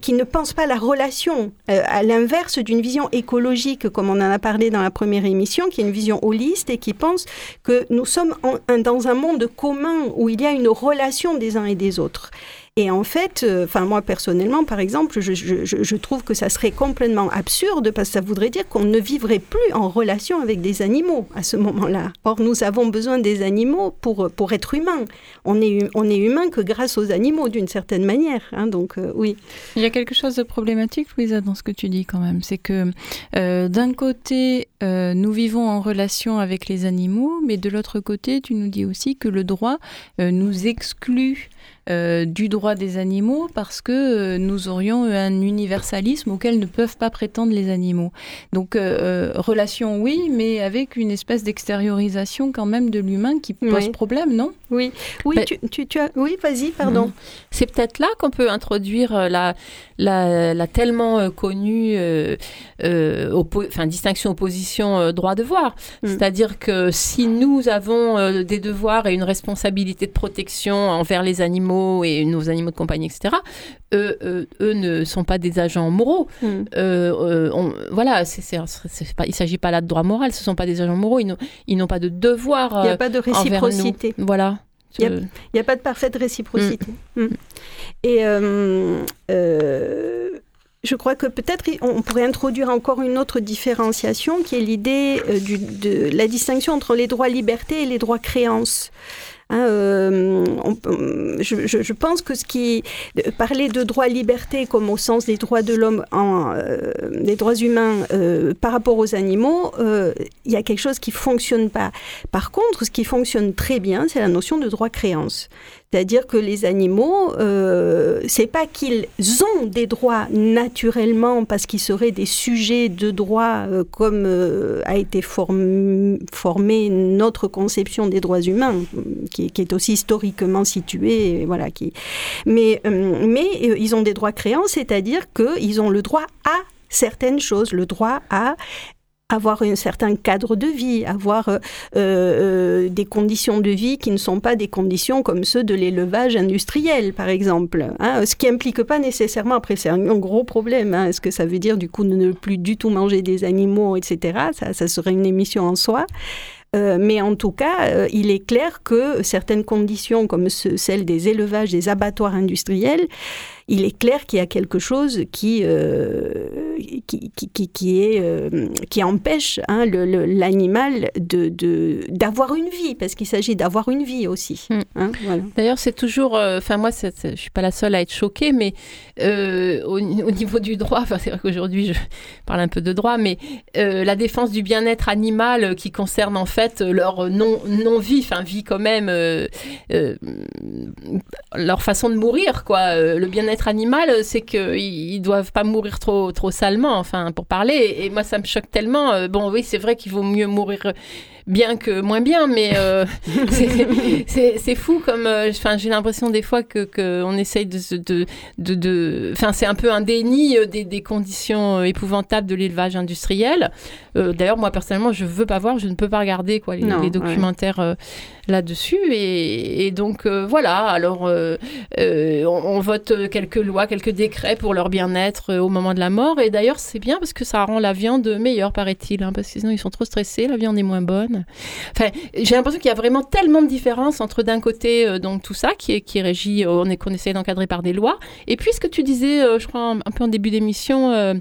qui 0.00 0.12
ne 0.14 0.24
pense 0.24 0.52
pas 0.52 0.66
la 0.66 0.76
relation, 0.76 1.52
à 1.68 2.02
l'inverse 2.02 2.58
d'une 2.58 2.80
vision 2.80 3.08
écologique, 3.12 3.88
comme 3.88 4.08
on 4.08 4.14
en 4.20 4.32
a 4.32 4.38
parlé 4.40 4.70
dans 4.70 4.82
la 4.82 4.90
première 4.90 5.24
émission, 5.24 5.68
qui 5.68 5.80
est 5.80 5.84
une 5.84 5.92
vision 5.92 6.18
holiste 6.24 6.70
et 6.70 6.78
qui 6.78 6.92
pense 6.92 7.26
que 7.62 7.86
nous 7.90 8.04
sommes 8.04 8.34
dans 8.82 9.06
un 9.06 9.14
monde 9.14 9.48
commun 9.54 10.06
où 10.16 10.28
il 10.28 10.40
y 10.40 10.46
a 10.46 10.50
une 10.50 10.66
relation 10.66 11.36
des 11.36 11.56
uns 11.56 11.66
et 11.66 11.76
des 11.76 12.00
autres. 12.00 12.32
Et 12.80 12.90
en 12.90 13.04
fait, 13.04 13.42
euh, 13.42 13.64
enfin 13.64 13.84
moi 13.84 14.00
personnellement, 14.00 14.64
par 14.64 14.80
exemple, 14.80 15.20
je, 15.20 15.96
trouve 15.96 16.24
que 16.24 16.32
ça 16.32 16.48
serait 16.48 16.70
complètement 16.70 17.28
absurde 17.28 17.90
parce 17.90 18.08
que 18.08 18.14
ça 18.14 18.20
voudrait 18.22 18.48
dire 18.48 18.66
qu'on 18.66 18.84
ne 18.84 18.98
vivrait 18.98 19.38
plus 19.38 19.74
en 19.74 19.90
relation 19.90 20.40
avec 20.40 20.62
des 20.62 20.80
animaux 20.80 21.28
à 21.34 21.42
ce 21.42 21.58
moment-là. 21.58 22.10
Or, 22.24 22.40
nous 22.40 22.64
avons 22.64 22.86
besoin 22.86 23.18
des 23.18 23.42
animaux 23.42 23.94
pour, 24.00 24.30
pour 24.30 24.54
être 24.54 24.72
humains. 24.72 25.04
On 25.44 25.60
est, 25.60 25.90
on 25.94 26.08
est 26.08 26.16
humain 26.16 26.48
que 26.48 26.62
grâce 26.62 26.96
aux 26.96 27.12
animaux 27.12 27.50
d'une 27.50 27.68
certaine 27.68 28.06
manière. 28.06 28.40
Hein, 28.52 28.66
donc 28.66 28.96
euh, 28.96 29.12
oui. 29.14 29.36
Il 29.76 29.82
y 29.82 29.84
a 29.84 29.90
quelque 29.90 30.14
chose 30.14 30.36
de 30.36 30.42
problématique, 30.42 31.08
Louisa, 31.18 31.42
dans 31.42 31.54
ce 31.54 31.62
que 31.62 31.72
tu 31.72 31.90
dis 31.90 32.06
quand 32.06 32.20
même. 32.20 32.42
C'est 32.42 32.56
que 32.56 32.90
euh, 33.36 33.68
d'un 33.68 33.92
côté, 33.92 34.68
nous 34.80 35.32
vivons 35.32 35.68
en 35.68 35.82
relation 35.82 36.38
avec 36.38 36.66
les 36.66 36.86
animaux, 36.86 37.42
mais 37.46 37.58
de 37.58 37.68
l'autre 37.68 38.00
côté, 38.00 38.40
tu 38.40 38.54
nous 38.54 38.68
dis 38.68 38.86
aussi 38.86 39.16
que 39.16 39.28
le 39.28 39.44
droit 39.44 39.76
nous 40.18 40.66
exclut 40.66 41.50
euh, 41.88 42.26
du 42.26 42.50
droit 42.50 42.74
des 42.74 42.98
animaux 42.98 43.48
parce 43.54 43.80
que 43.80 43.90
euh, 43.90 44.38
nous 44.38 44.68
aurions 44.68 45.04
un 45.04 45.40
universalisme 45.40 46.30
auquel 46.30 46.58
ne 46.58 46.66
peuvent 46.66 46.98
pas 46.98 47.08
prétendre 47.08 47.52
les 47.52 47.70
animaux. 47.70 48.12
Donc 48.52 48.76
euh, 48.76 49.32
relation 49.34 49.98
oui, 49.98 50.30
mais 50.30 50.60
avec 50.60 50.96
une 50.96 51.10
espèce 51.10 51.42
d'extériorisation 51.42 52.52
quand 52.52 52.66
même 52.66 52.90
de 52.90 53.00
l'humain 53.00 53.40
qui 53.40 53.54
pose 53.54 53.88
problème, 53.88 54.36
non? 54.36 54.52
Oui, 54.70 54.92
oui, 55.24 55.36
tu, 55.70 55.86
tu, 55.86 55.98
as... 55.98 56.10
oui, 56.14 56.36
vas-y, 56.40 56.70
pardon. 56.70 57.06
Mhm. 57.06 57.12
C'est 57.50 57.66
peut-être 57.66 57.98
là 57.98 58.06
qu'on 58.18 58.30
peut 58.30 58.50
introduire 58.50 59.28
la, 59.28 59.54
la, 59.98 60.66
tellement 60.66 61.30
connue 61.30 61.98
enfin, 62.78 63.86
distinction 63.86 64.30
opposition 64.30 65.12
droit-devoir. 65.12 65.74
Mm. 66.02 66.06
C'est-à-dire 66.06 66.58
que 66.60 66.90
si 66.92 67.26
nous 67.26 67.68
avons 67.68 68.42
des 68.42 68.60
devoirs 68.60 69.06
et 69.06 69.14
une 69.14 69.24
responsabilité 69.24 70.06
de 70.06 70.12
protection 70.12 70.76
envers 70.76 71.24
les 71.24 71.40
animaux 71.40 71.79
et 72.04 72.24
nos 72.24 72.48
animaux 72.48 72.70
de 72.70 72.76
compagnie, 72.76 73.06
etc., 73.06 73.36
eux, 73.92 74.18
eux, 74.22 74.48
eux 74.60 74.72
ne 74.72 75.04
sont 75.04 75.24
pas 75.24 75.38
des 75.38 75.58
agents 75.58 75.90
moraux. 75.90 76.28
Hmm. 76.42 76.64
Euh, 76.76 77.50
euh, 77.52 77.88
voilà, 77.90 78.22
il 78.22 78.60
ne 78.60 79.32
s'agit 79.32 79.58
pas 79.58 79.70
là 79.70 79.80
de 79.80 79.86
droit 79.86 80.02
moral, 80.02 80.32
ce 80.32 80.40
ne 80.40 80.44
sont 80.44 80.54
pas 80.54 80.66
des 80.66 80.80
agents 80.80 80.96
moraux, 80.96 81.20
ils 81.20 81.76
n'ont 81.76 81.86
pas 81.86 81.98
de 81.98 82.08
devoir. 82.08 82.84
Il 82.84 82.88
n'y 82.88 82.92
a 82.92 82.96
pas 82.96 83.08
de 83.08 83.18
euh, 83.18 83.22
réciprocité. 83.24 84.14
Voilà. 84.18 84.58
Il 84.98 85.28
n'y 85.54 85.60
a, 85.60 85.64
pas 85.64 85.76
de 85.76 85.80
parfaite 85.80 86.16
réciprocité. 86.16 86.86
Hmm. 87.14 87.24
Hmm. 87.24 87.28
Et 88.02 88.24
je 90.82 90.96
crois 90.96 91.14
que 91.14 91.26
peut-être 91.26 91.64
on 91.82 92.00
pourrait 92.00 92.24
introduire 92.24 92.70
encore 92.70 93.02
une 93.02 93.18
autre 93.18 93.38
différenciation 93.38 94.42
qui 94.42 94.56
est 94.56 94.60
l'idée 94.60 95.20
de 95.20 96.16
la 96.16 96.26
distinction 96.26 96.72
entre 96.72 96.94
les 96.94 97.06
droits 97.06 97.28
liberté 97.28 97.82
et 97.82 97.86
les 97.86 97.98
droits 97.98 98.18
créances. 98.18 98.90
Hein, 99.50 99.66
euh, 99.66 100.44
je, 101.40 101.92
pense 101.92 102.22
que 102.22 102.36
ce 102.36 102.44
qui 102.44 102.84
parler 103.36 103.68
de 103.68 103.82
droit 103.82 104.06
liberté 104.06 104.66
comme 104.66 104.88
au 104.88 104.96
sens 104.96 105.26
des 105.26 105.36
droits 105.36 105.62
de 105.62 105.74
l'homme, 105.74 106.04
euh, 106.12 106.92
des 107.10 107.34
droits 107.34 107.56
humains 107.56 108.06
euh, 108.12 108.54
par 108.54 108.70
rapport 108.70 108.96
aux 108.96 109.14
animaux, 109.16 109.72
il 109.80 110.52
y 110.52 110.56
a 110.56 110.62
quelque 110.62 110.78
chose 110.78 111.00
qui 111.00 111.10
fonctionne 111.10 111.68
pas. 111.68 111.90
Par 112.30 112.52
contre, 112.52 112.84
ce 112.84 112.90
qui 112.90 113.04
fonctionne 113.04 113.52
très 113.52 113.80
bien, 113.80 114.06
c'est 114.08 114.20
la 114.20 114.28
notion 114.28 114.58
de 114.58 114.68
droit 114.68 114.88
créance. 114.88 115.48
C'est-à-dire 115.92 116.28
que 116.28 116.36
les 116.36 116.66
animaux, 116.66 117.34
euh, 117.40 118.20
c'est 118.28 118.46
pas 118.46 118.68
qu'ils 118.68 119.08
ont 119.42 119.66
des 119.66 119.88
droits 119.88 120.28
naturellement 120.30 121.44
parce 121.44 121.66
qu'ils 121.66 121.80
seraient 121.80 122.12
des 122.12 122.26
sujets 122.26 122.88
de 122.88 123.10
droit 123.10 123.66
euh, 123.66 123.82
comme 123.82 124.22
euh, 124.24 124.82
a 124.84 124.96
été 124.96 125.20
formée 125.20 126.90
notre 126.90 127.48
conception 127.48 128.06
des 128.06 128.20
droits 128.20 128.40
humains, 128.40 128.76
qui, 129.32 129.50
est 129.58 129.72
aussi 129.72 129.94
historiquement 129.94 130.64
située, 130.64 131.44
voilà. 131.44 131.72
Qui, 131.72 131.92
mais 132.46 132.80
mais 132.84 133.48
ils 133.60 133.92
ont 133.96 134.02
des 134.02 134.14
droits 134.14 134.30
créants, 134.30 134.68
c'est-à-dire 134.68 135.26
qu'ils 135.32 135.80
ont 135.80 135.90
le 135.90 136.02
droit 136.02 136.26
à 136.44 136.56
certaines 136.88 137.40
choses, 137.40 137.72
le 137.72 137.86
droit 137.86 138.20
à 138.30 138.54
avoir 139.30 139.62
un 139.62 139.76
certain 139.76 140.16
cadre 140.16 140.56
de 140.56 140.66
vie, 140.66 141.04
avoir 141.04 141.48
euh, 141.48 141.58
euh, 141.96 142.88
des 142.88 143.04
conditions 143.04 143.60
de 143.60 143.70
vie 143.70 143.96
qui 143.96 144.10
ne 144.10 144.16
sont 144.16 144.40
pas 144.40 144.56
des 144.56 144.68
conditions 144.68 145.22
comme 145.22 145.44
ceux 145.44 145.64
de 145.64 145.74
l'élevage 145.74 146.36
industriel, 146.36 147.12
par 147.12 147.28
exemple. 147.28 147.86
Hein, 147.98 148.26
ce 148.26 148.36
qui 148.36 148.48
implique 148.48 148.82
pas 148.82 148.98
nécessairement, 148.98 149.54
après 149.54 149.76
c'est 149.76 149.88
un, 149.88 149.98
gros 150.18 150.44
problème, 150.44 150.94
hein, 150.94 151.06
est-ce 151.06 151.20
que 151.20 151.30
ça 151.30 151.46
veut 151.46 151.58
dire 151.58 151.76
du 151.76 151.88
coup 151.88 152.04
ne 152.04 152.32
plus 152.32 152.58
du 152.58 152.76
tout 152.76 152.90
manger 152.90 153.22
des 153.22 153.44
animaux, 153.44 153.96
etc. 153.96 154.38
Ça, 154.52 154.72
ça 154.72 154.88
serait 154.88 155.12
une 155.12 155.26
émission 155.26 155.64
en 155.64 155.76
soi. 155.76 156.06
Euh, 156.76 156.98
mais 157.00 157.20
en 157.20 157.34
tout 157.34 157.50
cas, 157.50 157.88
euh, 157.88 158.08
il 158.12 158.30
est 158.30 158.46
clair 158.46 158.82
que 158.84 159.24
certaines 159.24 159.64
conditions, 159.64 160.28
comme 160.28 160.48
celles 160.48 161.04
des 161.04 161.28
élevages, 161.28 161.72
des 161.72 161.88
abattoirs 161.88 162.34
industriels, 162.34 163.08
il 163.66 163.84
est 163.84 163.96
clair 163.96 164.24
qu'il 164.26 164.38
y 164.38 164.42
a 164.42 164.46
quelque 164.46 164.78
chose 164.78 165.24
qui, 165.32 165.62
euh, 165.64 166.69
qui, 167.06 167.30
qui, 167.30 167.68
qui, 167.68 168.02
est, 168.02 168.20
euh, 168.20 168.68
qui 168.90 169.02
empêche 169.02 169.60
hein, 169.68 169.86
l'animal 169.86 171.10
de, 171.18 172.04
d'avoir 172.08 172.54
une 172.54 172.68
vie, 172.68 172.94
parce 172.94 173.14
qu'il 173.14 173.26
s'agit 173.26 173.56
d'avoir 173.56 173.88
une 173.88 174.04
vie 174.04 174.26
aussi. 174.26 174.66
Hmm. 174.70 174.80
Hein, 174.96 175.10
D'ailleurs, 175.56 175.78
c'est 175.78 175.92
toujours, 175.92 176.36
euh, 176.36 176.58
enfin 176.58 176.76
moi, 176.76 176.90
je 176.90 177.28
ne 177.28 177.36
suis 177.36 177.50
pas 177.50 177.62
la 177.62 177.70
seule 177.70 177.94
à 177.94 178.00
être 178.00 178.12
choquée, 178.12 178.52
mais 178.52 178.74
au, 179.84 180.00
niveau 180.00 180.58
du 180.60 180.76
droit, 180.76 181.04
c'est 181.06 181.30
vrai 181.30 181.38
qu'aujourd'hui 181.42 181.92
je 181.92 181.92
parle 182.46 182.60
un 182.60 182.68
peu 182.68 182.80
de 182.80 182.92
droit, 182.92 183.18
mais 183.18 183.38
la 183.74 184.16
défense 184.16 184.50
du 184.50 184.62
bien-être 184.62 185.08
animal 185.08 185.74
qui 185.76 185.90
concerne 185.90 186.36
en 186.36 186.46
fait 186.46 186.80
leur 186.80 187.28
non-vie, 187.28 188.24
enfin 188.24 188.42
vie 188.42 188.64
quand 188.64 188.78
même, 188.78 189.10
leur 191.54 191.82
façon 191.82 192.08
de 192.08 192.14
mourir, 192.14 192.64
quoi, 192.64 192.96
le 192.96 193.26
bien-être 193.26 193.68
animal, 193.68 194.24
c'est 194.24 194.40
qu'ils 194.40 195.20
doivent 195.20 195.52
pas 195.52 195.64
mourir 195.64 195.98
trop, 195.98 196.32
trop 196.32 196.50
enfin, 196.78 197.32
pour 197.32 197.46
parler. 197.46 197.96
Et, 197.98 198.10
moi, 198.10 198.22
ça 198.22 198.38
me 198.38 198.44
choque 198.44 198.70
tellement. 198.70 199.12
Euh, 199.12 199.28
bon, 199.28 199.50
oui, 199.50 199.62
c'est 199.62 199.78
vrai 199.78 199.96
qu'il 199.96 200.12
vaut 200.12 200.22
mieux 200.22 200.46
mourir 200.46 200.92
bien 201.50 201.76
que 201.76 202.00
moins 202.00 202.20
bien, 202.20 202.46
mais 202.46 202.72
euh, 202.76 203.04
c'est 204.26 204.74
fou 204.74 205.02
comme. 205.04 205.26
Euh, 205.26 205.50
enfin, 205.50 205.76
j'ai 205.76 205.90
l'impression 205.90 206.30
des 206.30 206.42
fois 206.42 206.62
que 206.62 206.84
qu'on 206.84 207.36
essaye 207.36 207.66
de, 207.66 207.78
de, 207.96 208.26
de, 208.74 209.30
Enfin, 209.32 209.52
c'est 209.52 209.66
un 209.66 209.74
peu 209.74 209.92
un 209.92 210.00
déni 210.00 210.56
des, 210.68 210.84
des 210.84 211.02
conditions 211.02 211.82
épouvantables 211.82 212.46
de 212.46 212.54
l'élevage 212.54 212.96
industriel. 212.96 213.70
D'ailleurs, 214.14 214.56
moi 214.56 214.70
personnellement, 214.70 215.12
je 215.12 215.24
veux 215.24 215.46
pas 215.46 215.58
voir, 215.58 215.78
je 215.78 215.86
ne 215.86 215.94
peux 215.94 216.08
pas 216.08 216.18
regarder 216.18 216.60
quoi 216.60 216.76
les, 216.76 217.10
documentaires 217.10 217.96
là-dessus. 218.48 218.98
Et, 219.12 219.90
donc 219.92 220.26
voilà. 220.26 220.86
Alors, 220.86 221.22
on, 221.22 222.46
on, 222.46 222.80
vote 222.80 223.12
quelques 223.30 223.56
lois, 223.56 223.86
quelques 223.86 224.10
décrets 224.10 224.56
pour 224.56 224.74
leur 224.74 224.88
bien-être 224.88 225.56
au 225.58 225.68
moment 225.68 225.94
de 225.94 226.00
la 226.00 226.10
mort. 226.10 226.40
Et 226.40 226.50
d'ailleurs, 226.50 226.78
c'est 226.78 226.98
bien 226.98 227.18
parce 227.18 227.32
que 227.32 227.44
ça 227.44 227.64
rend 227.64 227.78
la 227.78 227.92
viande 227.92 228.28
meilleure, 228.40 228.72
paraît-il, 228.72 229.22
hein, 229.22 229.32
parce 229.32 229.52
que 229.52 229.60
sinon 229.60 229.72
ils 229.72 229.78
sont 229.78 229.90
trop 229.90 230.04
stressés, 230.04 230.46
la 230.46 230.56
viande 230.56 230.78
est 230.78 230.82
moins 230.82 231.02
bonne. 231.02 231.39
Enfin, 231.96 232.10
j'ai 232.34 232.54
l'impression 232.54 232.80
qu'il 232.80 232.88
y 232.88 232.92
a 232.92 232.96
vraiment 232.96 233.22
tellement 233.22 233.62
de 233.62 233.68
différences 233.68 234.20
entre 234.20 234.42
d'un 234.42 234.60
côté 234.60 235.06
euh, 235.06 235.18
donc 235.18 235.42
tout 235.42 235.54
ça 235.54 235.72
qui 235.76 235.92
est 235.92 236.16
euh, 236.16 236.66
on 236.68 236.88
est 236.90 236.96
qu'on 236.96 237.12
essaie 237.12 237.32
d'encadrer 237.32 237.66
par 237.66 237.82
des 237.82 237.92
lois, 237.92 238.18
et 238.46 238.56
puis 238.56 238.72
ce 238.72 238.80
que 238.80 238.86
tu 238.86 239.02
disais, 239.02 239.42
euh, 239.42 239.58
je 239.58 239.66
crois 239.68 239.96
un, 240.04 240.10
peu 240.10 240.24
en 240.24 240.28
début 240.28 240.50
d'émission. 240.50 241.40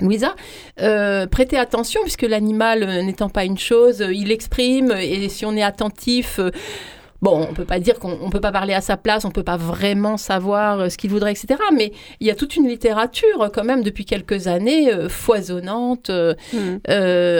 Louisa, 0.00 0.34
prêtez 0.76 1.58
attention 1.58 2.00
puisque 2.02 2.22
l'animal 2.22 3.04
n'étant 3.04 3.28
pas 3.28 3.44
une 3.44 3.58
chose, 3.58 4.02
il 4.10 4.32
exprime 4.32 4.92
et 4.92 5.28
si 5.28 5.44
on 5.44 5.54
est 5.54 5.62
attentif, 5.62 6.40
Bon, 7.22 7.46
on 7.50 7.52
peut 7.52 7.66
pas 7.66 7.78
dire 7.78 7.98
qu'on 7.98 8.30
peut 8.30 8.40
pas 8.40 8.52
parler 8.52 8.72
à 8.72 8.80
sa 8.80 8.96
place, 8.96 9.26
on 9.26 9.30
peut 9.30 9.42
pas 9.42 9.58
vraiment 9.58 10.16
savoir 10.16 10.80
euh, 10.80 10.88
ce 10.88 10.96
qu'il 10.96 11.10
voudrait, 11.10 11.32
etc. 11.32 11.60
Mais 11.74 11.92
il 12.20 12.26
y 12.26 12.30
a 12.30 12.34
toute 12.34 12.56
une 12.56 12.66
littérature 12.66 13.42
euh, 13.42 13.48
quand 13.52 13.64
même 13.64 13.82
depuis 13.82 14.06
quelques 14.06 14.46
années 14.46 14.90
euh, 14.90 15.10
foisonnante, 15.10 16.10
mm. 16.10 16.78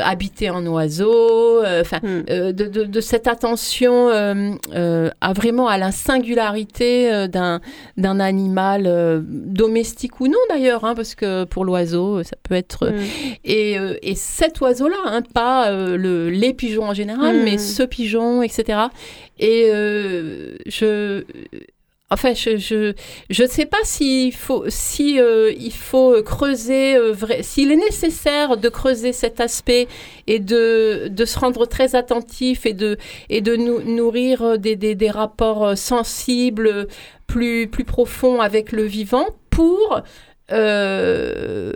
habitée 0.02 0.50
en 0.50 0.66
oiseaux, 0.66 1.62
enfin, 1.80 1.99
mm. 2.02 2.52
de, 2.52 3.00
cette 3.00 3.26
attention 3.26 4.08
à 4.10 5.32
vraiment 5.32 5.68
à 5.68 5.78
la 5.78 5.92
singularité 5.92 7.28
d'un 7.28 7.60
d'un 7.96 8.20
animal 8.20 9.25
domestique 9.26 10.20
ou 10.20 10.28
non 10.28 10.38
d'ailleurs, 10.50 10.84
hein, 10.84 10.94
parce 10.94 11.14
que 11.14 11.44
pour 11.44 11.64
l'oiseau 11.64 12.22
ça 12.22 12.37
peut 12.42 12.54
être 12.54 12.88
mm. 12.88 13.00
et, 13.44 13.76
et 14.02 14.14
cet 14.14 14.60
oiseau-là, 14.60 14.96
hein, 15.06 15.22
pas 15.34 15.70
le 15.70 16.28
les 16.28 16.52
pigeons 16.52 16.84
en 16.84 16.94
général, 16.94 17.40
mais 17.44 17.56
ce 17.56 17.82
pigeon, 17.82 18.42
etc. 18.42 18.78
Et 19.40 19.70
euh, 19.73 20.56
je. 20.66 21.25
Enfin, 22.12 22.35
je 22.35 22.56
je 22.56 22.92
je 23.30 23.44
sais 23.47 23.66
pas 23.66 23.78
s'il 23.85 24.35
faut 24.35 24.64
si 24.68 25.20
euh, 25.20 25.52
il 25.56 25.73
faut 25.73 26.20
creuser 26.25 26.97
euh, 26.97 27.14
s'il 27.40 27.70
est 27.70 27.76
nécessaire 27.76 28.56
de 28.56 28.68
creuser 28.68 29.12
cet 29.12 29.40
aspect 29.40 29.87
et 30.26 30.40
de 30.40 31.06
de 31.09 31.25
se 31.25 31.38
rendre 31.38 31.66
très 31.66 31.94
attentif 31.94 32.67
et 32.67 32.75
de 32.75 32.97
et 33.28 33.41
de 33.43 33.54
nous 33.54 33.80
nourrir 33.82 34.58
des, 34.58 34.75
des, 34.75 34.97
des 34.97 35.10
rapports 35.10 35.78
sensibles 35.78 36.88
plus 37.28 37.69
plus 37.69 37.84
profonds 37.84 38.41
avec 38.41 38.73
le 38.73 38.82
vivant 38.82 39.26
pour 39.50 40.02
euh, 40.50 41.73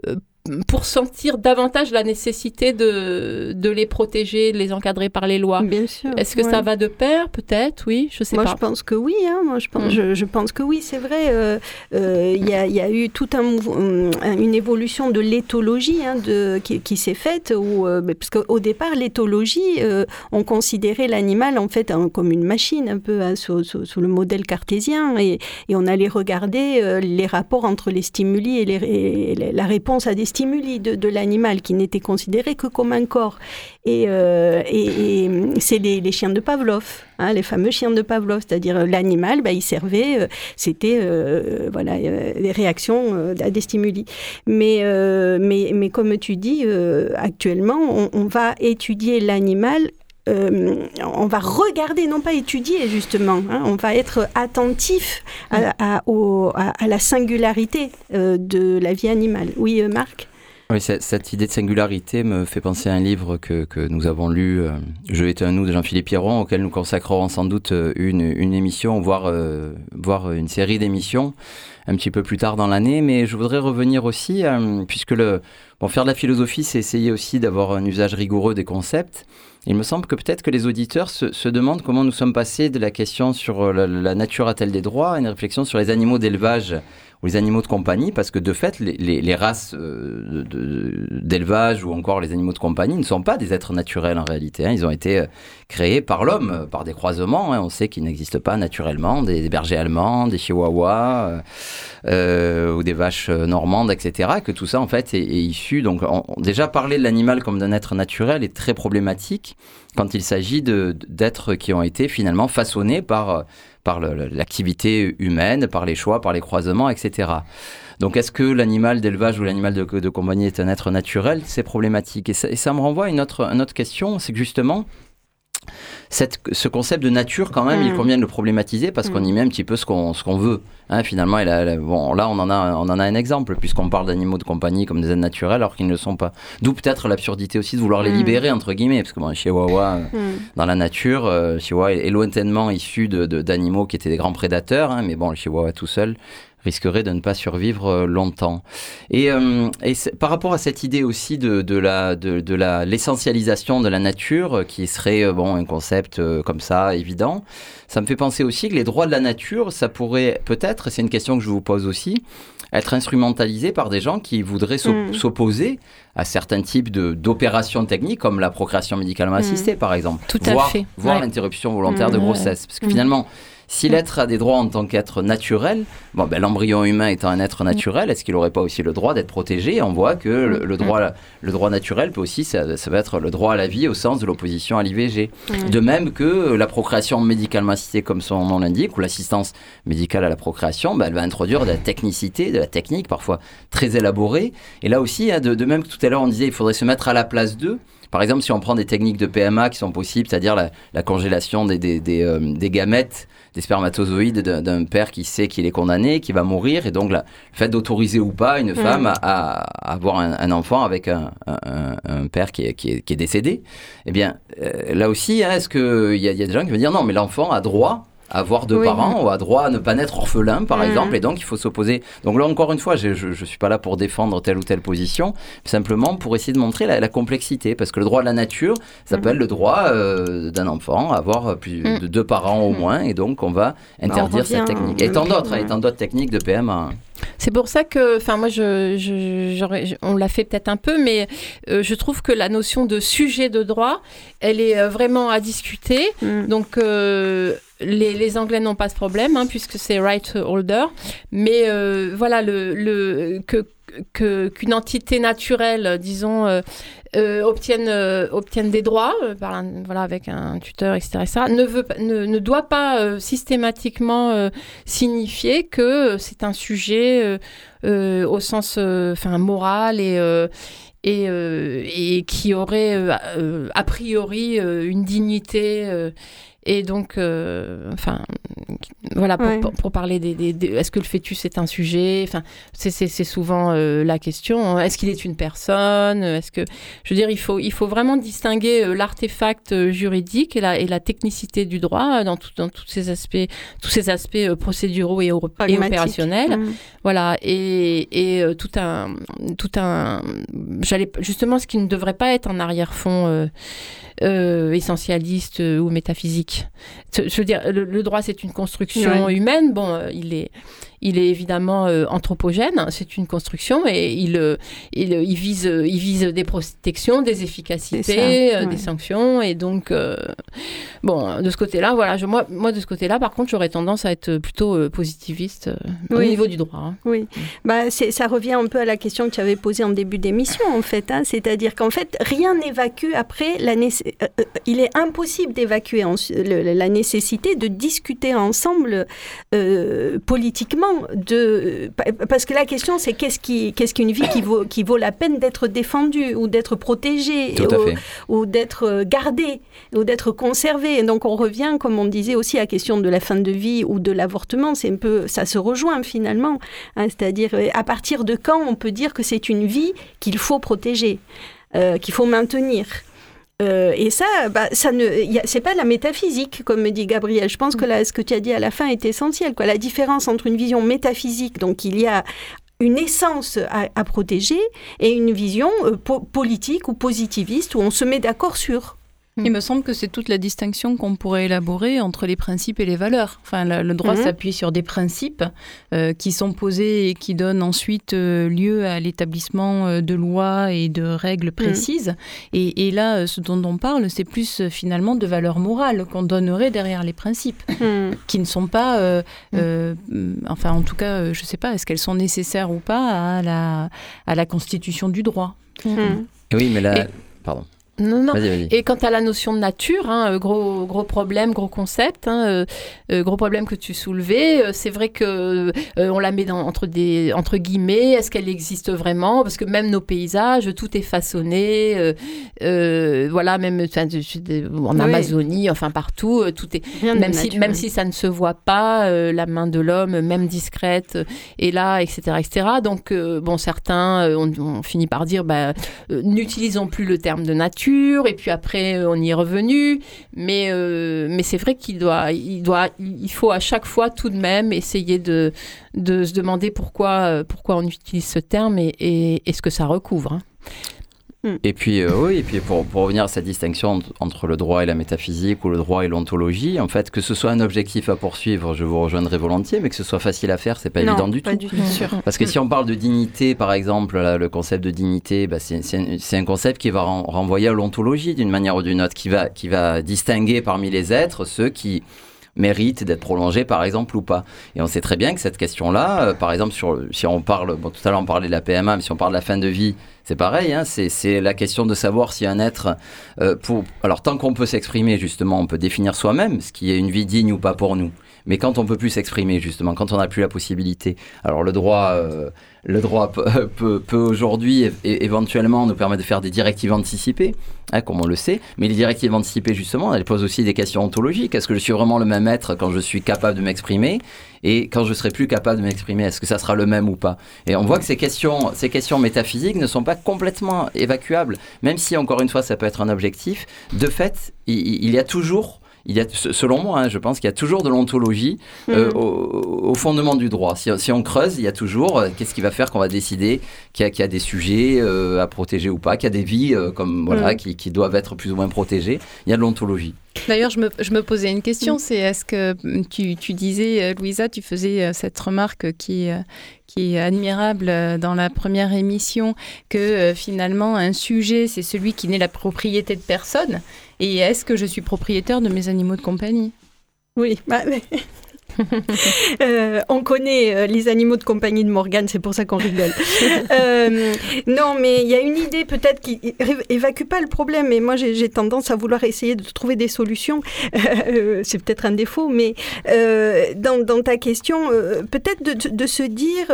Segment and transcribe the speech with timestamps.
[0.66, 5.62] pour sentir davantage la nécessité de, de les protéger, de les encadrer par les lois.
[5.62, 6.10] Bien sûr.
[6.18, 7.84] Est-ce que ça va de pair, peut-être?
[7.86, 8.42] Oui, je sais pas.
[8.42, 9.14] Moi, je pense que oui.
[9.26, 9.40] Hein.
[9.42, 10.12] Moi, je pense, mm.
[10.12, 11.30] je, pense que oui, c'est vrai.
[11.30, 11.58] Euh,
[11.94, 13.42] euh, il y, a, y, a, eu toute un,
[14.36, 18.94] une évolution de l'éthologie hein, de, qui, qui s'est faite, où, euh, parce qu'au départ,
[18.94, 19.80] l'éthologie,
[20.30, 24.44] on considérait l'animal en fait comme une machine, un peu hein, sous, sous, le modèle
[24.44, 25.38] cartésien, et,
[25.70, 30.14] et, on allait regarder les rapports entre les stimuli et, les, et la réponse à
[30.14, 33.38] des stimuli de, l'animal qui n'était considéré que comme un corps.
[33.84, 38.76] Et, euh, et, c'est les, chiens de Pavlov, hein, les fameux chiens de Pavlov, c'est-à-dire
[38.78, 41.00] euh, l'animal, bah, il servait, euh, c'était
[41.72, 44.04] voilà, des réactions à des stimuli.
[44.46, 44.82] Mais,
[45.38, 46.64] mais, mais comme tu dis,
[47.14, 49.90] actuellement, on va étudier l'animal
[50.26, 56.00] euh, on va regarder, non pas étudier justement, hein, on va être attentif à,
[56.86, 59.48] la singularité euh, de la vie animale.
[59.56, 60.28] Oui, euh, Marc?
[60.70, 64.62] Oui, cette idée de singularité me fait penser à un livre que, nous avons lu,
[65.10, 68.22] Je étais un nous de Jean-Philippe Pierron, auquel nous consacrerons sans doute une,
[68.54, 69.30] émission, voire,
[69.92, 71.34] voire une série d'émissions
[71.86, 73.02] un petit peu plus tard dans l'année.
[73.02, 74.42] Mais je voudrais revenir aussi,
[74.88, 75.42] puisque le,
[75.80, 79.26] bon, faire de la philosophie, c'est essayer aussi d'avoir un usage rigoureux des concepts.
[79.66, 82.78] Il me semble que peut-être que les auditeurs se, demandent comment nous sommes passés de
[82.78, 86.18] la question sur euh, la, nature a-t-elle des droits à une réflexion sur les animaux
[86.18, 86.76] d'élevage
[87.24, 90.44] ou les animaux de compagnie, parce que de fait, les, races euh,
[91.10, 94.66] d'élevage ou encore les animaux de compagnie ne sont pas des êtres naturels en réalité.
[94.66, 94.72] Hein.
[94.72, 95.26] Ils ont été euh,
[95.68, 97.54] créés par l'homme, par des croisements.
[97.54, 97.62] Hein.
[97.62, 101.40] On sait qu'ils n'existent pas naturellement, des, bergers allemands, des chihuahuas
[102.04, 104.34] ou des vaches normandes, etc.
[104.44, 105.80] Que tout ça, en fait, est, issu.
[105.80, 106.02] Donc,
[106.36, 109.56] déjà, parler de l'animal comme d'un être naturel est très problématique
[109.96, 113.46] quand il s'agit d'êtres qui ont été finalement façonnés par,
[113.84, 117.30] par l'activité humaine, par les choix, par les croisements, etc.
[118.00, 121.42] Donc est-ce que l'animal d'élevage ou l'animal de, compagnie est un être naturel?
[121.44, 122.30] C'est problématique.
[122.30, 124.86] Et ça, me renvoie à une autre, une autre question, c'est que justement,
[126.14, 127.96] cette, ce concept de nature, quand même, il Mm.
[127.96, 129.24] convient de le problématiser parce qu'on Mm.
[129.24, 130.60] y met un petit peu ce qu'on ce qu'on veut.
[130.88, 133.56] Hein, finalement, et là, là, bon, là, on en a, on en a un exemple,
[133.56, 136.32] puisqu'on parle d'animaux de compagnie comme des êtres naturels, alors qu'ils ne le sont pas.
[136.62, 138.16] D'où peut-être l'absurdité aussi de vouloir les Mm.
[138.16, 142.70] libérer, entre guillemets, parce que bon, chihuahua, euh, dans la nature, euh, chihuahua est, lointainement
[142.70, 145.86] issu de- de- d'animaux qui étaient des grands prédateurs, hein, mais bon, le chihuahua tout
[145.88, 146.16] seul
[146.64, 148.62] risquerait de ne pas survivre euh, longtemps.
[149.10, 152.84] Et, euh, et par rapport à cette idée aussi de, de la de, de la
[152.84, 157.44] l'essentialisation de la nature, euh, qui serait bon un concept comme ça évident,
[157.88, 161.02] ça me fait penser aussi que les droits de la nature, ça pourrait peut-être, c'est
[161.02, 162.22] une question que je vous pose aussi,
[162.72, 165.14] être instrumentalisé par des gens qui voudraient Mm.
[165.14, 165.78] s'opposer
[166.16, 170.52] à certains types de- d'opérations techniques comme la procréation médicalement assistée par exemple, Tout à
[170.54, 171.20] voire, fait, voire ouais.
[171.22, 172.20] l'interruption volontaire de Mm.
[172.22, 172.90] grossesse, parce que Mm.
[172.90, 173.26] finalement
[173.68, 177.40] si l'être a des droits en tant qu'être naturel, bon, ben, l'embryon humain étant un
[177.40, 179.82] être naturel, est-ce qu'il n'aurait pas aussi le droit d'être protégé?
[179.82, 181.00] On voit que le, le droit,
[181.40, 183.94] le droit naturel peut aussi, ça, ça va être le droit à la vie au
[183.94, 185.30] sens de l'opposition à l'IVG.
[185.70, 189.52] De même que la procréation médicalement assistée, comme son nom l'indique, ou l'assistance
[189.86, 193.40] médicale à la procréation, ben, elle va introduire de la technicité, de la technique, parfois
[193.70, 194.52] très élaborée.
[194.82, 196.74] Et là aussi, hein, de, de même que tout à l'heure on disait, il faudrait
[196.74, 197.78] se mettre à la place d'eux.
[198.10, 201.02] Par exemple, si on prend des techniques de PMA qui sont possibles, c'est-à-dire la, la
[201.02, 205.70] congélation des, des, des, euh, des gamètes, des spermatozoïdes d'un- père qui sait qu'il est
[205.70, 207.20] condamné, qui va mourir, et donc la-
[207.52, 211.96] le fait d'autoriser ou pas une femme à, avoir un, un enfant avec un, un-
[212.04, 213.62] un père qui est, qui, est, qui est décédé,
[214.06, 216.76] eh bien, euh, là aussi, hein, est-ce qu'il y, y a des gens qui vont
[216.76, 218.86] dire non, mais l'enfant a droit avoir deux Oui.
[218.86, 220.84] parents ou a droit à ne pas naître orphelin, par Mhm.
[220.84, 222.02] exemple, et donc il faut s'opposer.
[222.24, 224.80] Donc là, encore une fois, je ne suis pas là pour défendre telle ou telle
[224.80, 225.34] position,
[225.64, 228.74] simplement pour essayer de montrer la, la complexité, parce que le droit de la nature
[229.04, 231.98] s'appelle le droit euh, d'un enfant à avoir plus Mhm.
[232.00, 235.00] de deux parents au moins, et donc on va interdire revient cette technique.
[235.02, 236.90] Et tant d'autres, et tant d'autres techniques de PMA.
[237.38, 240.76] C'est pour ça que, enfin moi, je, je- j'aurais- je- on l'a fait peut-être un
[240.76, 241.26] peu, mais
[241.68, 244.00] euh, je trouve que la notion de sujet de droit,
[244.40, 246.08] elle est euh, vraiment à discuter.
[246.22, 246.46] Mm.
[246.46, 250.84] Donc euh, les, les Anglais n'ont pas ce problème, hein, puisque c'est right holder.
[251.32, 253.66] Mais euh, voilà, le, le, que
[254.12, 256.60] qu'une entité naturelle, disons, euh,
[257.16, 262.38] euh, obtienne, euh, obtienne des droits, voilà, avec un tuteur, etc., ne, veut, ne, ne
[262.38, 264.50] doit pas systématiquement
[264.84, 267.38] signifier que c'est un sujet
[267.84, 270.20] au sens enfin, moral et,
[271.04, 272.96] et, et qui aurait
[273.74, 276.10] a priori une dignité.
[276.66, 278.20] Et donc, euh, enfin,
[279.14, 279.60] voilà, pour, Ouais.
[279.60, 282.24] pour, pour parler des, des- des- Est-ce que le fœtus est un sujet?
[282.26, 282.90] Enfin, c'est-
[283.24, 284.78] souvent euh, la question.
[284.78, 286.22] Est-ce qu'il est une personne?
[286.22, 286.64] Est-ce que,
[287.04, 290.86] je veux dire, il faut, il faut vraiment distinguer euh, l'artefact juridique et la, et
[290.86, 293.36] la technicité du droit dans, tout, dans tous ces aspects,
[293.82, 296.56] tous ces aspects procéduraux et, opérationnels.
[296.58, 296.72] Mm.
[297.02, 299.16] Voilà, et, et tout un,
[299.58, 300.22] tout un,
[300.80, 303.48] j'allais justement ce qui ne devrait pas être un arrière-fond
[304.22, 306.53] euh, essentialiste ou métaphysique.
[307.16, 309.72] Je je veux dire, le, le droit c'est une construction humaine.
[309.72, 310.50] Bon, euh, il est,
[311.00, 312.86] il est évidemment euh, anthropogène.
[312.90, 314.56] C'est une construction et il, euh,
[314.92, 318.66] il, il vise, il vise des protections, des efficacités, C'est ça, ouais.
[318.66, 320.16] des sanctions et donc euh,
[321.02, 324.04] bon, de ce côté-là, voilà, je, moi, moi de ce côté-là, par contre, j'aurais tendance
[324.04, 326.78] à être plutôt euh, positiviste euh, au niveau du droit.
[326.80, 326.96] hein.
[327.04, 327.26] Oui,
[327.64, 330.64] bah, ça revient un peu à la question que tu avais posée en début d'émission,
[330.72, 331.10] en fait.
[331.10, 331.22] hein.
[331.24, 334.16] C'est-à-dire qu'en fait, rien n'évacue après la nécessité.
[334.66, 336.04] il est impossible d'évacuer
[336.44, 339.06] le- la nécessité de discuter ensemble
[339.54, 340.94] euh, politiquement.
[341.14, 344.82] De, pa- parce que la question, c'est qu'est-ce qui- qu'est-ce qu'une vie qui vaut, qui
[344.82, 347.54] vaut la peine d'être défendue ou d'être protégée
[348.28, 349.60] ou- d'être euh, gardé
[349.94, 350.98] ou d'être conservé.
[350.98, 353.50] Et donc on revient, comme on disait aussi, à la question de la fin de
[353.50, 354.74] vie ou de l'avortement.
[354.74, 356.58] C'est un peu, ça se rejoint finalement.
[356.96, 357.06] hein.
[357.08, 360.58] C'est-à-dire euh, à partir de quand on peut dire que c'est une vie qu'il faut
[360.58, 361.18] protéger,
[361.74, 362.86] euh, qu'il faut maintenir?
[363.62, 364.90] Euh, et ça, bah, ça
[365.44, 367.48] c'est pas la métaphysique, comme me dit Gabriel.
[367.48, 369.54] Je pense que là, ce que tu as dit à la fin est essentiel.
[369.54, 369.66] Quoi.
[369.66, 372.24] La différence entre une vision métaphysique, donc il y a
[372.80, 374.58] une essence à, protéger,
[374.98, 378.96] et une vision euh, po- politique ou positiviste où on se met d'accord sur.
[379.42, 382.84] Il me semble que c'est toute la distinction qu'on pourrait élaborer entre les principes et
[382.86, 383.40] les valeurs.
[383.42, 384.22] Enfin, le, le droit Mhm.
[384.22, 385.42] s'appuie sur des principes
[385.92, 390.72] euh, qui sont posés et qui donnent ensuite euh, lieu à l'établissement euh, de lois
[390.72, 392.14] et de règles précises.
[392.52, 396.22] Et, et là, ce dont on parle, c'est plus euh, finalement de valeurs morales qu'on
[396.22, 397.64] donnerait derrière les principes,
[398.28, 399.22] qui ne sont pas, euh,
[399.56, 399.94] euh,
[400.48, 403.38] enfin, en tout cas, euh, je ne sais pas, est-ce qu'elles sont nécessaires ou pas
[403.38, 403.90] à la,
[404.28, 405.56] à la constitution du droit?
[405.84, 407.08] Oui, mais là, Et-
[407.42, 407.64] pardon.
[407.98, 408.32] Non, non.
[408.70, 412.44] Et quant à la notion de nature, hein, euh, gros, gros problème, gros concept, hein,
[412.46, 412.64] euh,
[413.12, 417.32] euh, gros problème que tu soulevais, c'est vrai que on la met dans, entre, des,
[417.32, 419.42] entre guillemets, est-ce qu'elle existe vraiment?
[419.42, 422.14] Parce que même nos paysages, tout est façonné,
[422.60, 423.86] voilà, même
[424.76, 429.08] en Amazonie, enfin partout, tout est, même si, même si ça ne se voit pas,
[429.10, 431.18] la main de l'homme, même discrète,
[431.58, 432.66] est là, etc., etc.
[432.82, 435.74] Donc, bon, certains ont, fini par dire, bah,
[436.10, 437.83] n'utilisons plus le terme de nature
[438.26, 440.00] et puis après euh, on y est revenu.
[440.34, 444.30] Mais, euh, mais c'est vrai qu'il doit, il doit, il faut à chaque fois tout
[444.30, 445.52] de même essayer de,
[445.94, 449.86] de se demander pourquoi, euh, pourquoi on utilise ce terme et, et, ce que ça
[449.86, 450.32] recouvre.
[450.32, 450.42] Hein.
[451.44, 451.56] Hmm.
[451.62, 454.82] Et puis, euh, oui, et puis pour, pour, revenir à cette distinction entre le droit
[454.82, 458.08] et la métaphysique ou le droit et l'ontologie, en fait, que ce soit un objectif
[458.08, 461.02] à poursuivre, je vous rejoindrai volontiers, mais que ce soit facile à faire, c'est pas
[461.02, 461.50] évident du tout.
[462.24, 466.36] Parce que si on parle de dignité, par exemple, le concept de dignité, bah, c'est
[466.36, 469.68] un concept qui va renvoyer à l'ontologie d'une manière ou d'une autre, qui va, qui
[469.68, 472.02] va distinguer parmi les êtres ceux qui
[472.56, 474.44] mérite d'être prolongé, par exemple, ou pas.
[474.76, 477.76] Et on sait très bien que cette question-là, euh, par exemple, sur, si on parle,
[477.76, 479.40] bon, tout à l'heure on parlait de la PMA, mais si on parle de la
[479.40, 482.96] fin de vie, c'est pareil, hein, c'est la question de savoir si un être,
[483.40, 486.98] euh, pour, alors tant qu'on peut s'exprimer, justement, on peut définir soi-même ce qui est
[486.98, 488.10] une vie digne ou pas pour nous.
[488.46, 491.72] Mais quand on peut plus s'exprimer, justement, quand on n'a plus la possibilité, alors le
[491.72, 492.50] droit, euh,
[492.84, 497.54] le droit peut, aujourd'hui éventuellement nous permettre de faire des directives anticipées,
[497.92, 501.02] hein, comme on le sait, mais les directives anticipées, justement, elles posent aussi des questions
[501.02, 501.54] ontologiques.
[501.54, 504.20] Est-ce que je suis vraiment le même être quand je suis capable de m'exprimer?
[504.62, 507.16] Et quand je serai plus capable de m'exprimer, est-ce que ça sera le même ou
[507.16, 507.38] pas?
[507.66, 511.98] Et on voit que ces questions, ces questions métaphysiques ne sont pas complètement évacuables, même
[511.98, 513.66] si, encore une fois, ça peut être un objectif.
[513.92, 517.48] De fait, il y a toujours il y a, selon moi, hein, je pense qu'il
[517.48, 518.58] y a toujours de l'ontologie
[518.90, 519.16] euh, mhm.
[519.16, 520.74] au, fondement du droit.
[520.76, 523.60] Si, on creuse, il y a toujours euh, qu'est-ce qui va faire qu'on va décider
[523.92, 526.74] qu'il y, a des sujets euh, à protéger ou pas, qu'il y a des vies
[526.94, 527.56] comme voilà mhm.
[527.56, 529.18] qui, qui, doivent être plus ou moins protégées.
[529.46, 530.14] Il y a de l'ontologie.
[530.48, 532.74] D'ailleurs, je me, je me, posais une question, c'est est-ce que
[533.08, 536.28] tu, tu, disais, Louisa, tu faisais cette remarque qui,
[536.86, 537.86] qui est admirable
[538.18, 539.54] dans la première émission,
[539.88, 543.80] que finalement un sujet, c'est celui qui n'est la propriété de personne.
[544.20, 546.72] Et est-ce que je suis propriétaire de mes animaux de compagnie?
[547.36, 547.82] Oui, bah,
[549.62, 553.12] Euh, on connaît euh, les animaux de compagnie de Morgane, c'est pour ça qu'on rigole.
[553.70, 554.34] Euh,
[554.66, 556.40] non, mais il y a une idée peut-être qui
[556.88, 560.60] évacue pas le problème, mais moi j'ai tendance à vouloir essayer de trouver des solutions.
[561.62, 562.74] c'est peut-être un défaut, mais
[563.76, 564.88] dans, ta question,
[565.30, 566.66] peut-être de, se dire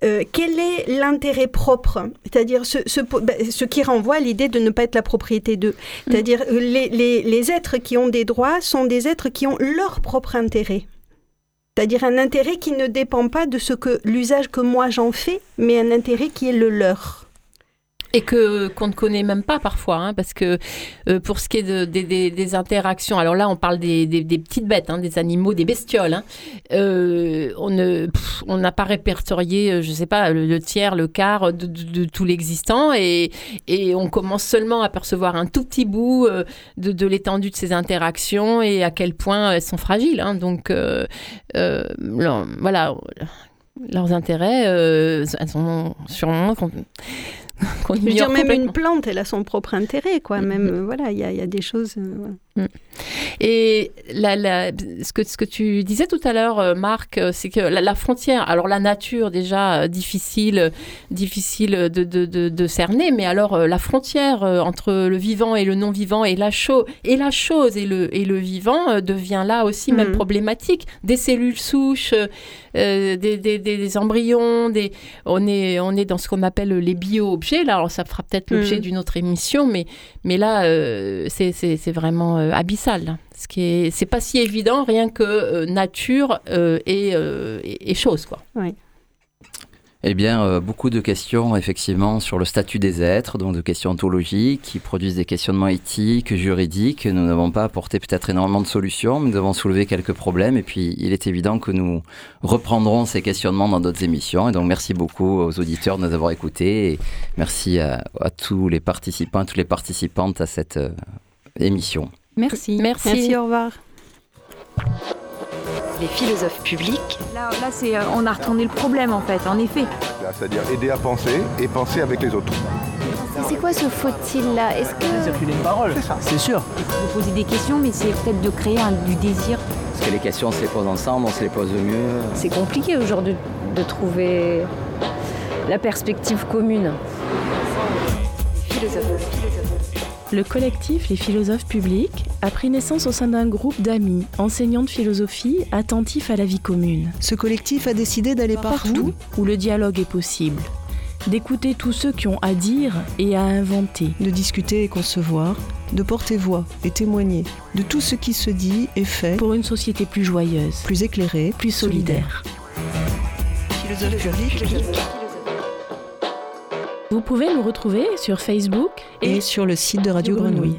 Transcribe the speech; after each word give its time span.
quel 0.00 0.58
est 0.58 0.88
l'intérêt 0.88 1.46
propre, 1.46 2.08
c'est-à-dire 2.24 2.64
ce, 2.64 2.78
bah, 3.00 3.34
ce, 3.50 3.64
qui 3.64 3.82
renvoie 3.82 4.16
à 4.16 4.20
l'idée 4.20 4.48
de 4.48 4.58
ne 4.58 4.70
pas 4.70 4.84
être 4.84 4.94
la 4.94 5.02
propriété 5.02 5.56
d'eux. 5.56 5.74
C'est-à-dire 6.08 6.42
les, 6.50 6.88
les 6.88 7.50
êtres 7.50 7.76
qui 7.78 7.96
ont 7.96 8.08
des 8.08 8.24
droits 8.24 8.60
sont 8.60 8.84
des 8.84 9.08
êtres 9.08 9.28
qui 9.28 9.46
ont 9.46 9.56
leur 9.58 10.00
propre 10.00 10.36
intérêt 10.36 10.75
c'est-à-dire 11.76 12.04
un 12.04 12.16
intérêt 12.16 12.56
qui 12.56 12.72
ne 12.72 12.86
dépend 12.86 13.28
pas 13.28 13.44
de 13.46 13.58
ce 13.58 13.74
que 13.74 14.00
l'usage 14.04 14.48
que 14.48 14.62
moi 14.62 14.88
j'en 14.88 15.12
fais, 15.12 15.40
mais 15.58 15.78
un 15.78 15.90
intérêt 15.90 16.28
qui 16.28 16.48
est 16.48 16.52
le 16.52 16.70
leur 16.70 17.25
et 18.16 18.22
que 18.22 18.68
qu'on 18.68 18.88
ne 18.88 18.94
connaît 18.94 19.22
même 19.22 19.42
pas 19.42 19.58
parfois, 19.58 19.96
hein, 19.96 20.14
parce 20.14 20.32
que 20.32 20.58
euh, 21.08 21.20
pour 21.20 21.38
ce 21.38 21.50
qui 21.50 21.58
est 21.58 21.62
de, 21.62 21.84
des 21.84 22.54
interactions, 22.54 23.18
alors 23.18 23.34
là 23.34 23.46
on 23.46 23.56
parle 23.56 23.78
des, 23.78 24.06
petites 24.06 24.66
bêtes, 24.66 24.88
hein, 24.88 24.96
des 24.96 25.18
animaux, 25.18 25.52
des 25.52 25.66
bestioles, 25.66 26.14
hein, 26.14 26.24
euh, 26.72 27.52
on 27.58 27.68
ne 27.68 28.08
n'a 28.56 28.72
pas 28.72 28.84
répertorié, 28.84 29.70
euh, 29.70 29.82
je 29.82 29.92
sais 29.92 30.06
pas, 30.06 30.30
le, 30.30 30.58
tiers, 30.60 30.94
le 30.94 31.08
quart 31.08 31.52
de, 31.52 32.04
tout 32.06 32.24
l'existant, 32.24 32.94
et, 32.94 33.30
on 33.94 34.08
commence 34.08 34.44
seulement 34.44 34.80
à 34.82 34.88
percevoir 34.88 35.36
un 35.36 35.46
tout 35.46 35.64
petit 35.64 35.84
bout 35.84 36.26
de, 36.76 37.06
l'étendue 37.06 37.50
de 37.50 37.56
ces 37.56 37.72
interactions 37.72 38.62
et 38.62 38.82
à 38.82 38.90
quel 38.90 39.14
point 39.14 39.52
elles 39.52 39.62
sont 39.62 39.76
fragiles. 39.76 40.24
Donc 40.40 40.72
voilà, 41.54 42.94
leurs 43.92 44.12
intérêts 44.12 44.62
elles 44.64 45.48
sont 45.48 45.94
sûrement 46.08 46.54
Je 47.94 48.00
veux 48.00 48.12
dire, 48.12 48.30
même 48.30 48.50
une 48.50 48.72
plante, 48.72 49.06
elle 49.06 49.18
a 49.18 49.24
son 49.24 49.44
propre 49.44 49.74
intérêt, 49.74 50.20
quoi. 50.20 50.40
Mm-hmm. 50.40 50.46
Même, 50.46 50.84
voilà, 50.84 51.10
il 51.10 51.18
y, 51.18 51.36
y, 51.36 51.40
a 51.40 51.46
des 51.46 51.62
choses. 51.62 51.94
Euh, 51.96 52.62
mm. 52.62 52.66
Et 53.40 53.92
la, 54.12 54.70
ce, 55.02 55.12
que, 55.12 55.24
ce 55.24 55.36
que 55.36 55.44
tu 55.44 55.84
disais 55.84 56.06
tout 56.06 56.20
à 56.24 56.32
l'heure, 56.32 56.58
euh, 56.58 56.74
Marc, 56.74 57.18
euh, 57.18 57.30
c'est 57.32 57.48
que 57.48 57.60
la, 57.60 57.94
frontière, 57.94 58.48
alors 58.48 58.68
la 58.68 58.80
nature 58.80 59.30
déjà 59.30 59.88
difficile, 59.88 60.72
difficile 61.10 61.88
de, 61.92 62.04
de, 62.04 62.24
de, 62.48 62.66
cerner, 62.66 63.10
mais 63.10 63.26
alors 63.26 63.58
la 63.58 63.78
frontière 63.78 64.42
entre 64.42 64.92
le 64.92 65.16
vivant 65.16 65.54
et 65.54 65.64
le 65.64 65.74
non-vivant 65.74 66.24
et 66.24 66.34
la, 66.34 66.50
chose 66.50 66.84
et 67.04 67.16
la 67.16 67.30
chose 67.30 67.76
et 67.76 67.86
le, 67.86 68.14
et 68.14 68.24
le 68.24 68.36
vivant 68.36 69.00
devient 69.00 69.44
là 69.46 69.64
aussi 69.64 69.92
même 69.92 70.08
mm-hmm. 70.08 70.12
problématique. 70.12 70.86
Des 71.04 71.16
cellules 71.16 71.58
souches, 71.58 72.14
des, 72.74 73.16
des, 73.16 73.58
des, 73.58 73.96
embryons, 73.96 74.70
des, 74.70 74.92
on, 75.24 75.46
est, 75.46 75.78
on 75.80 75.92
est 75.92 76.04
dans 76.04 76.18
ce 76.18 76.28
qu'on 76.28 76.42
appelle 76.42 76.76
les 76.78 76.94
bio 76.94 77.36
Là, 77.50 77.76
alors 77.76 77.90
ça 77.90 78.04
fera 78.04 78.22
peut-être 78.22 78.50
l'objet 78.50 78.78
mm. 78.78 78.80
d'une 78.80 78.98
autre 78.98 79.16
émission, 79.16 79.66
mais, 79.66 79.86
mais 80.24 80.36
là, 80.36 80.64
euh, 80.64 81.26
c'est 81.28 81.92
vraiment 81.92 82.38
euh, 82.38 82.50
abyssal. 82.52 83.18
Ce 83.36 83.48
qui 83.48 83.62
est, 83.62 83.90
c'est 83.90 84.06
pas 84.06 84.20
si 84.20 84.38
évident, 84.38 84.84
rien 84.84 85.08
que 85.08 85.22
euh, 85.22 85.66
nature 85.66 86.40
et, 86.86 87.10
et, 87.10 87.94
chose, 87.94 88.26
quoi. 88.26 88.42
Oui. 88.54 88.74
Eh 90.08 90.14
bien, 90.14 90.40
euh, 90.44 90.60
beaucoup 90.60 90.88
de 90.88 91.00
questions, 91.00 91.56
effectivement, 91.56 92.20
sur 92.20 92.38
le 92.38 92.44
statut 92.44 92.78
des 92.78 93.02
êtres, 93.02 93.38
donc 93.38 93.56
de 93.56 93.60
questions 93.60 93.90
ontologiques 93.90 94.62
qui 94.62 94.78
produisent 94.78 95.16
des 95.16 95.24
questionnements 95.24 95.66
éthiques, 95.66 96.32
juridiques. 96.36 97.06
Nous 97.06 97.26
n'avons 97.26 97.50
pas 97.50 97.64
apporté 97.64 97.98
peut-être 97.98 98.30
énormément 98.30 98.60
de 98.60 98.68
solutions, 98.68 99.18
mais 99.18 99.30
nous 99.30 99.36
avons 99.36 99.52
soulevé 99.52 99.84
quelques 99.84 100.12
problèmes. 100.12 100.56
Et 100.56 100.62
puis, 100.62 100.94
il 100.98 101.12
est 101.12 101.26
évident 101.26 101.58
que 101.58 101.72
nous 101.72 102.02
reprendrons 102.44 103.04
ces 103.04 103.20
questionnements 103.20 103.68
dans 103.68 103.80
d'autres 103.80 104.04
émissions. 104.04 104.48
Et 104.48 104.52
donc, 104.52 104.68
merci 104.68 104.94
beaucoup 104.94 105.40
aux 105.40 105.58
auditeurs 105.58 105.98
de 105.98 106.06
nous 106.06 106.14
avoir 106.14 106.30
écoutés. 106.30 106.92
Et 106.92 106.98
merci 107.36 107.80
à, 107.80 108.04
tous 108.30 108.68
les 108.68 108.78
participants, 108.78 109.42
et 109.42 109.46
toutes 109.46 109.56
les 109.56 109.64
participantes 109.64 110.40
à 110.40 110.46
cette 110.46 110.76
euh, 110.76 110.90
émission. 111.58 112.12
Merci. 112.36 112.78
Merci. 112.80 113.08
Merci, 113.08 113.36
au 113.36 113.42
revoir 113.42 113.72
les 116.00 116.06
philosophes 116.06 116.62
publics. 116.62 117.18
Là, 117.34 117.50
là 117.60 117.68
c'est, 117.70 117.96
euh, 117.96 118.02
on 118.14 118.26
a 118.26 118.32
retourné 118.32 118.64
le 118.64 118.68
problème 118.68 119.12
en 119.12 119.20
fait, 119.20 119.40
en 119.48 119.58
effet. 119.58 119.84
C'est-à-dire 120.32 120.62
aider 120.72 120.90
à 120.90 120.96
penser 120.96 121.42
et 121.58 121.68
penser 121.68 122.00
avec 122.00 122.20
les 122.22 122.34
autres. 122.34 122.52
C'est 123.48 123.56
quoi 123.56 123.72
ce 123.72 123.86
faut-il 123.88 124.54
là? 124.54 124.76
Est-ce 124.76 124.94
que. 124.94 125.24
Circuler 125.24 125.52
une 125.52 125.58
parole, 125.58 125.92
c'est 126.20 126.38
sûr. 126.38 126.60
Vous 126.60 127.20
poser 127.20 127.30
des 127.32 127.44
questions, 127.44 127.78
mais 127.78 127.90
c'est 127.92 128.08
peut-être 128.08 128.40
de 128.40 128.50
créer 128.50 128.78
un, 128.78 128.92
du 128.92 129.14
désir. 129.16 129.58
Parce 129.92 130.06
que 130.06 130.12
les 130.12 130.18
questions, 130.18 130.48
on 130.48 130.52
se 130.52 130.62
les 130.62 130.68
pose 130.68 130.86
ensemble, 130.86 131.26
on 131.26 131.30
se 131.30 131.42
les 131.42 131.48
pose 131.48 131.70
mieux. 131.70 132.22
C'est 132.34 132.48
compliqué 132.48 132.96
aujourd'hui 132.96 133.36
de 133.74 133.82
trouver 133.82 134.62
la 135.68 135.78
perspective 135.78 136.44
commune. 136.50 136.92
Philosophe, 138.70 139.04
philosophe. 139.30 139.65
Le 140.32 140.42
collectif 140.42 141.08
Les 141.08 141.16
Philosophes 141.16 141.66
Publics 141.66 142.24
a 142.42 142.50
pris 142.50 142.68
naissance 142.68 143.06
au 143.06 143.12
sein 143.12 143.28
d'un 143.28 143.46
groupe 143.46 143.80
d'amis, 143.80 144.26
enseignants 144.38 144.82
de 144.82 144.90
philosophie, 144.90 145.58
attentifs 145.70 146.30
à 146.30 146.36
la 146.36 146.44
vie 146.44 146.58
commune. 146.58 147.12
Ce 147.20 147.36
collectif 147.36 147.86
a 147.86 147.94
décidé 147.94 148.34
d'aller 148.34 148.56
partout 148.56 149.14
où 149.38 149.44
le 149.44 149.56
dialogue 149.56 150.00
est 150.00 150.08
possible 150.08 150.60
d'écouter 151.26 151.74
tous 151.74 151.92
ceux 151.92 152.12
qui 152.12 152.28
ont 152.28 152.38
à 152.40 152.54
dire 152.54 152.94
et 153.18 153.36
à 153.36 153.42
inventer, 153.42 154.10
de 154.20 154.30
discuter 154.30 154.84
et 154.84 154.88
concevoir, 154.88 155.56
de 155.92 156.02
porter 156.02 156.36
voix 156.36 156.64
et 156.84 156.90
témoigner 156.90 157.44
de 157.74 157.82
tout 157.82 158.00
ce 158.00 158.14
qui 158.14 158.32
se 158.32 158.50
dit 158.50 158.88
et 158.94 159.04
fait 159.04 159.36
pour 159.36 159.54
une 159.54 159.64
société 159.64 160.06
plus 160.06 160.24
joyeuse, 160.24 160.76
plus 160.84 161.02
éclairée, 161.02 161.52
plus 161.58 161.72
solidaire. 161.72 162.42
Vous 167.16 167.22
pouvez 167.22 167.46
nous 167.46 167.62
retrouver 167.62 168.04
sur 168.18 168.42
Facebook 168.42 168.90
et, 169.22 169.40
sur 169.40 169.64
le 169.64 169.74
site 169.74 170.02
de 170.02 170.10
Radio 170.10 170.36
Grenouille. 170.36 170.76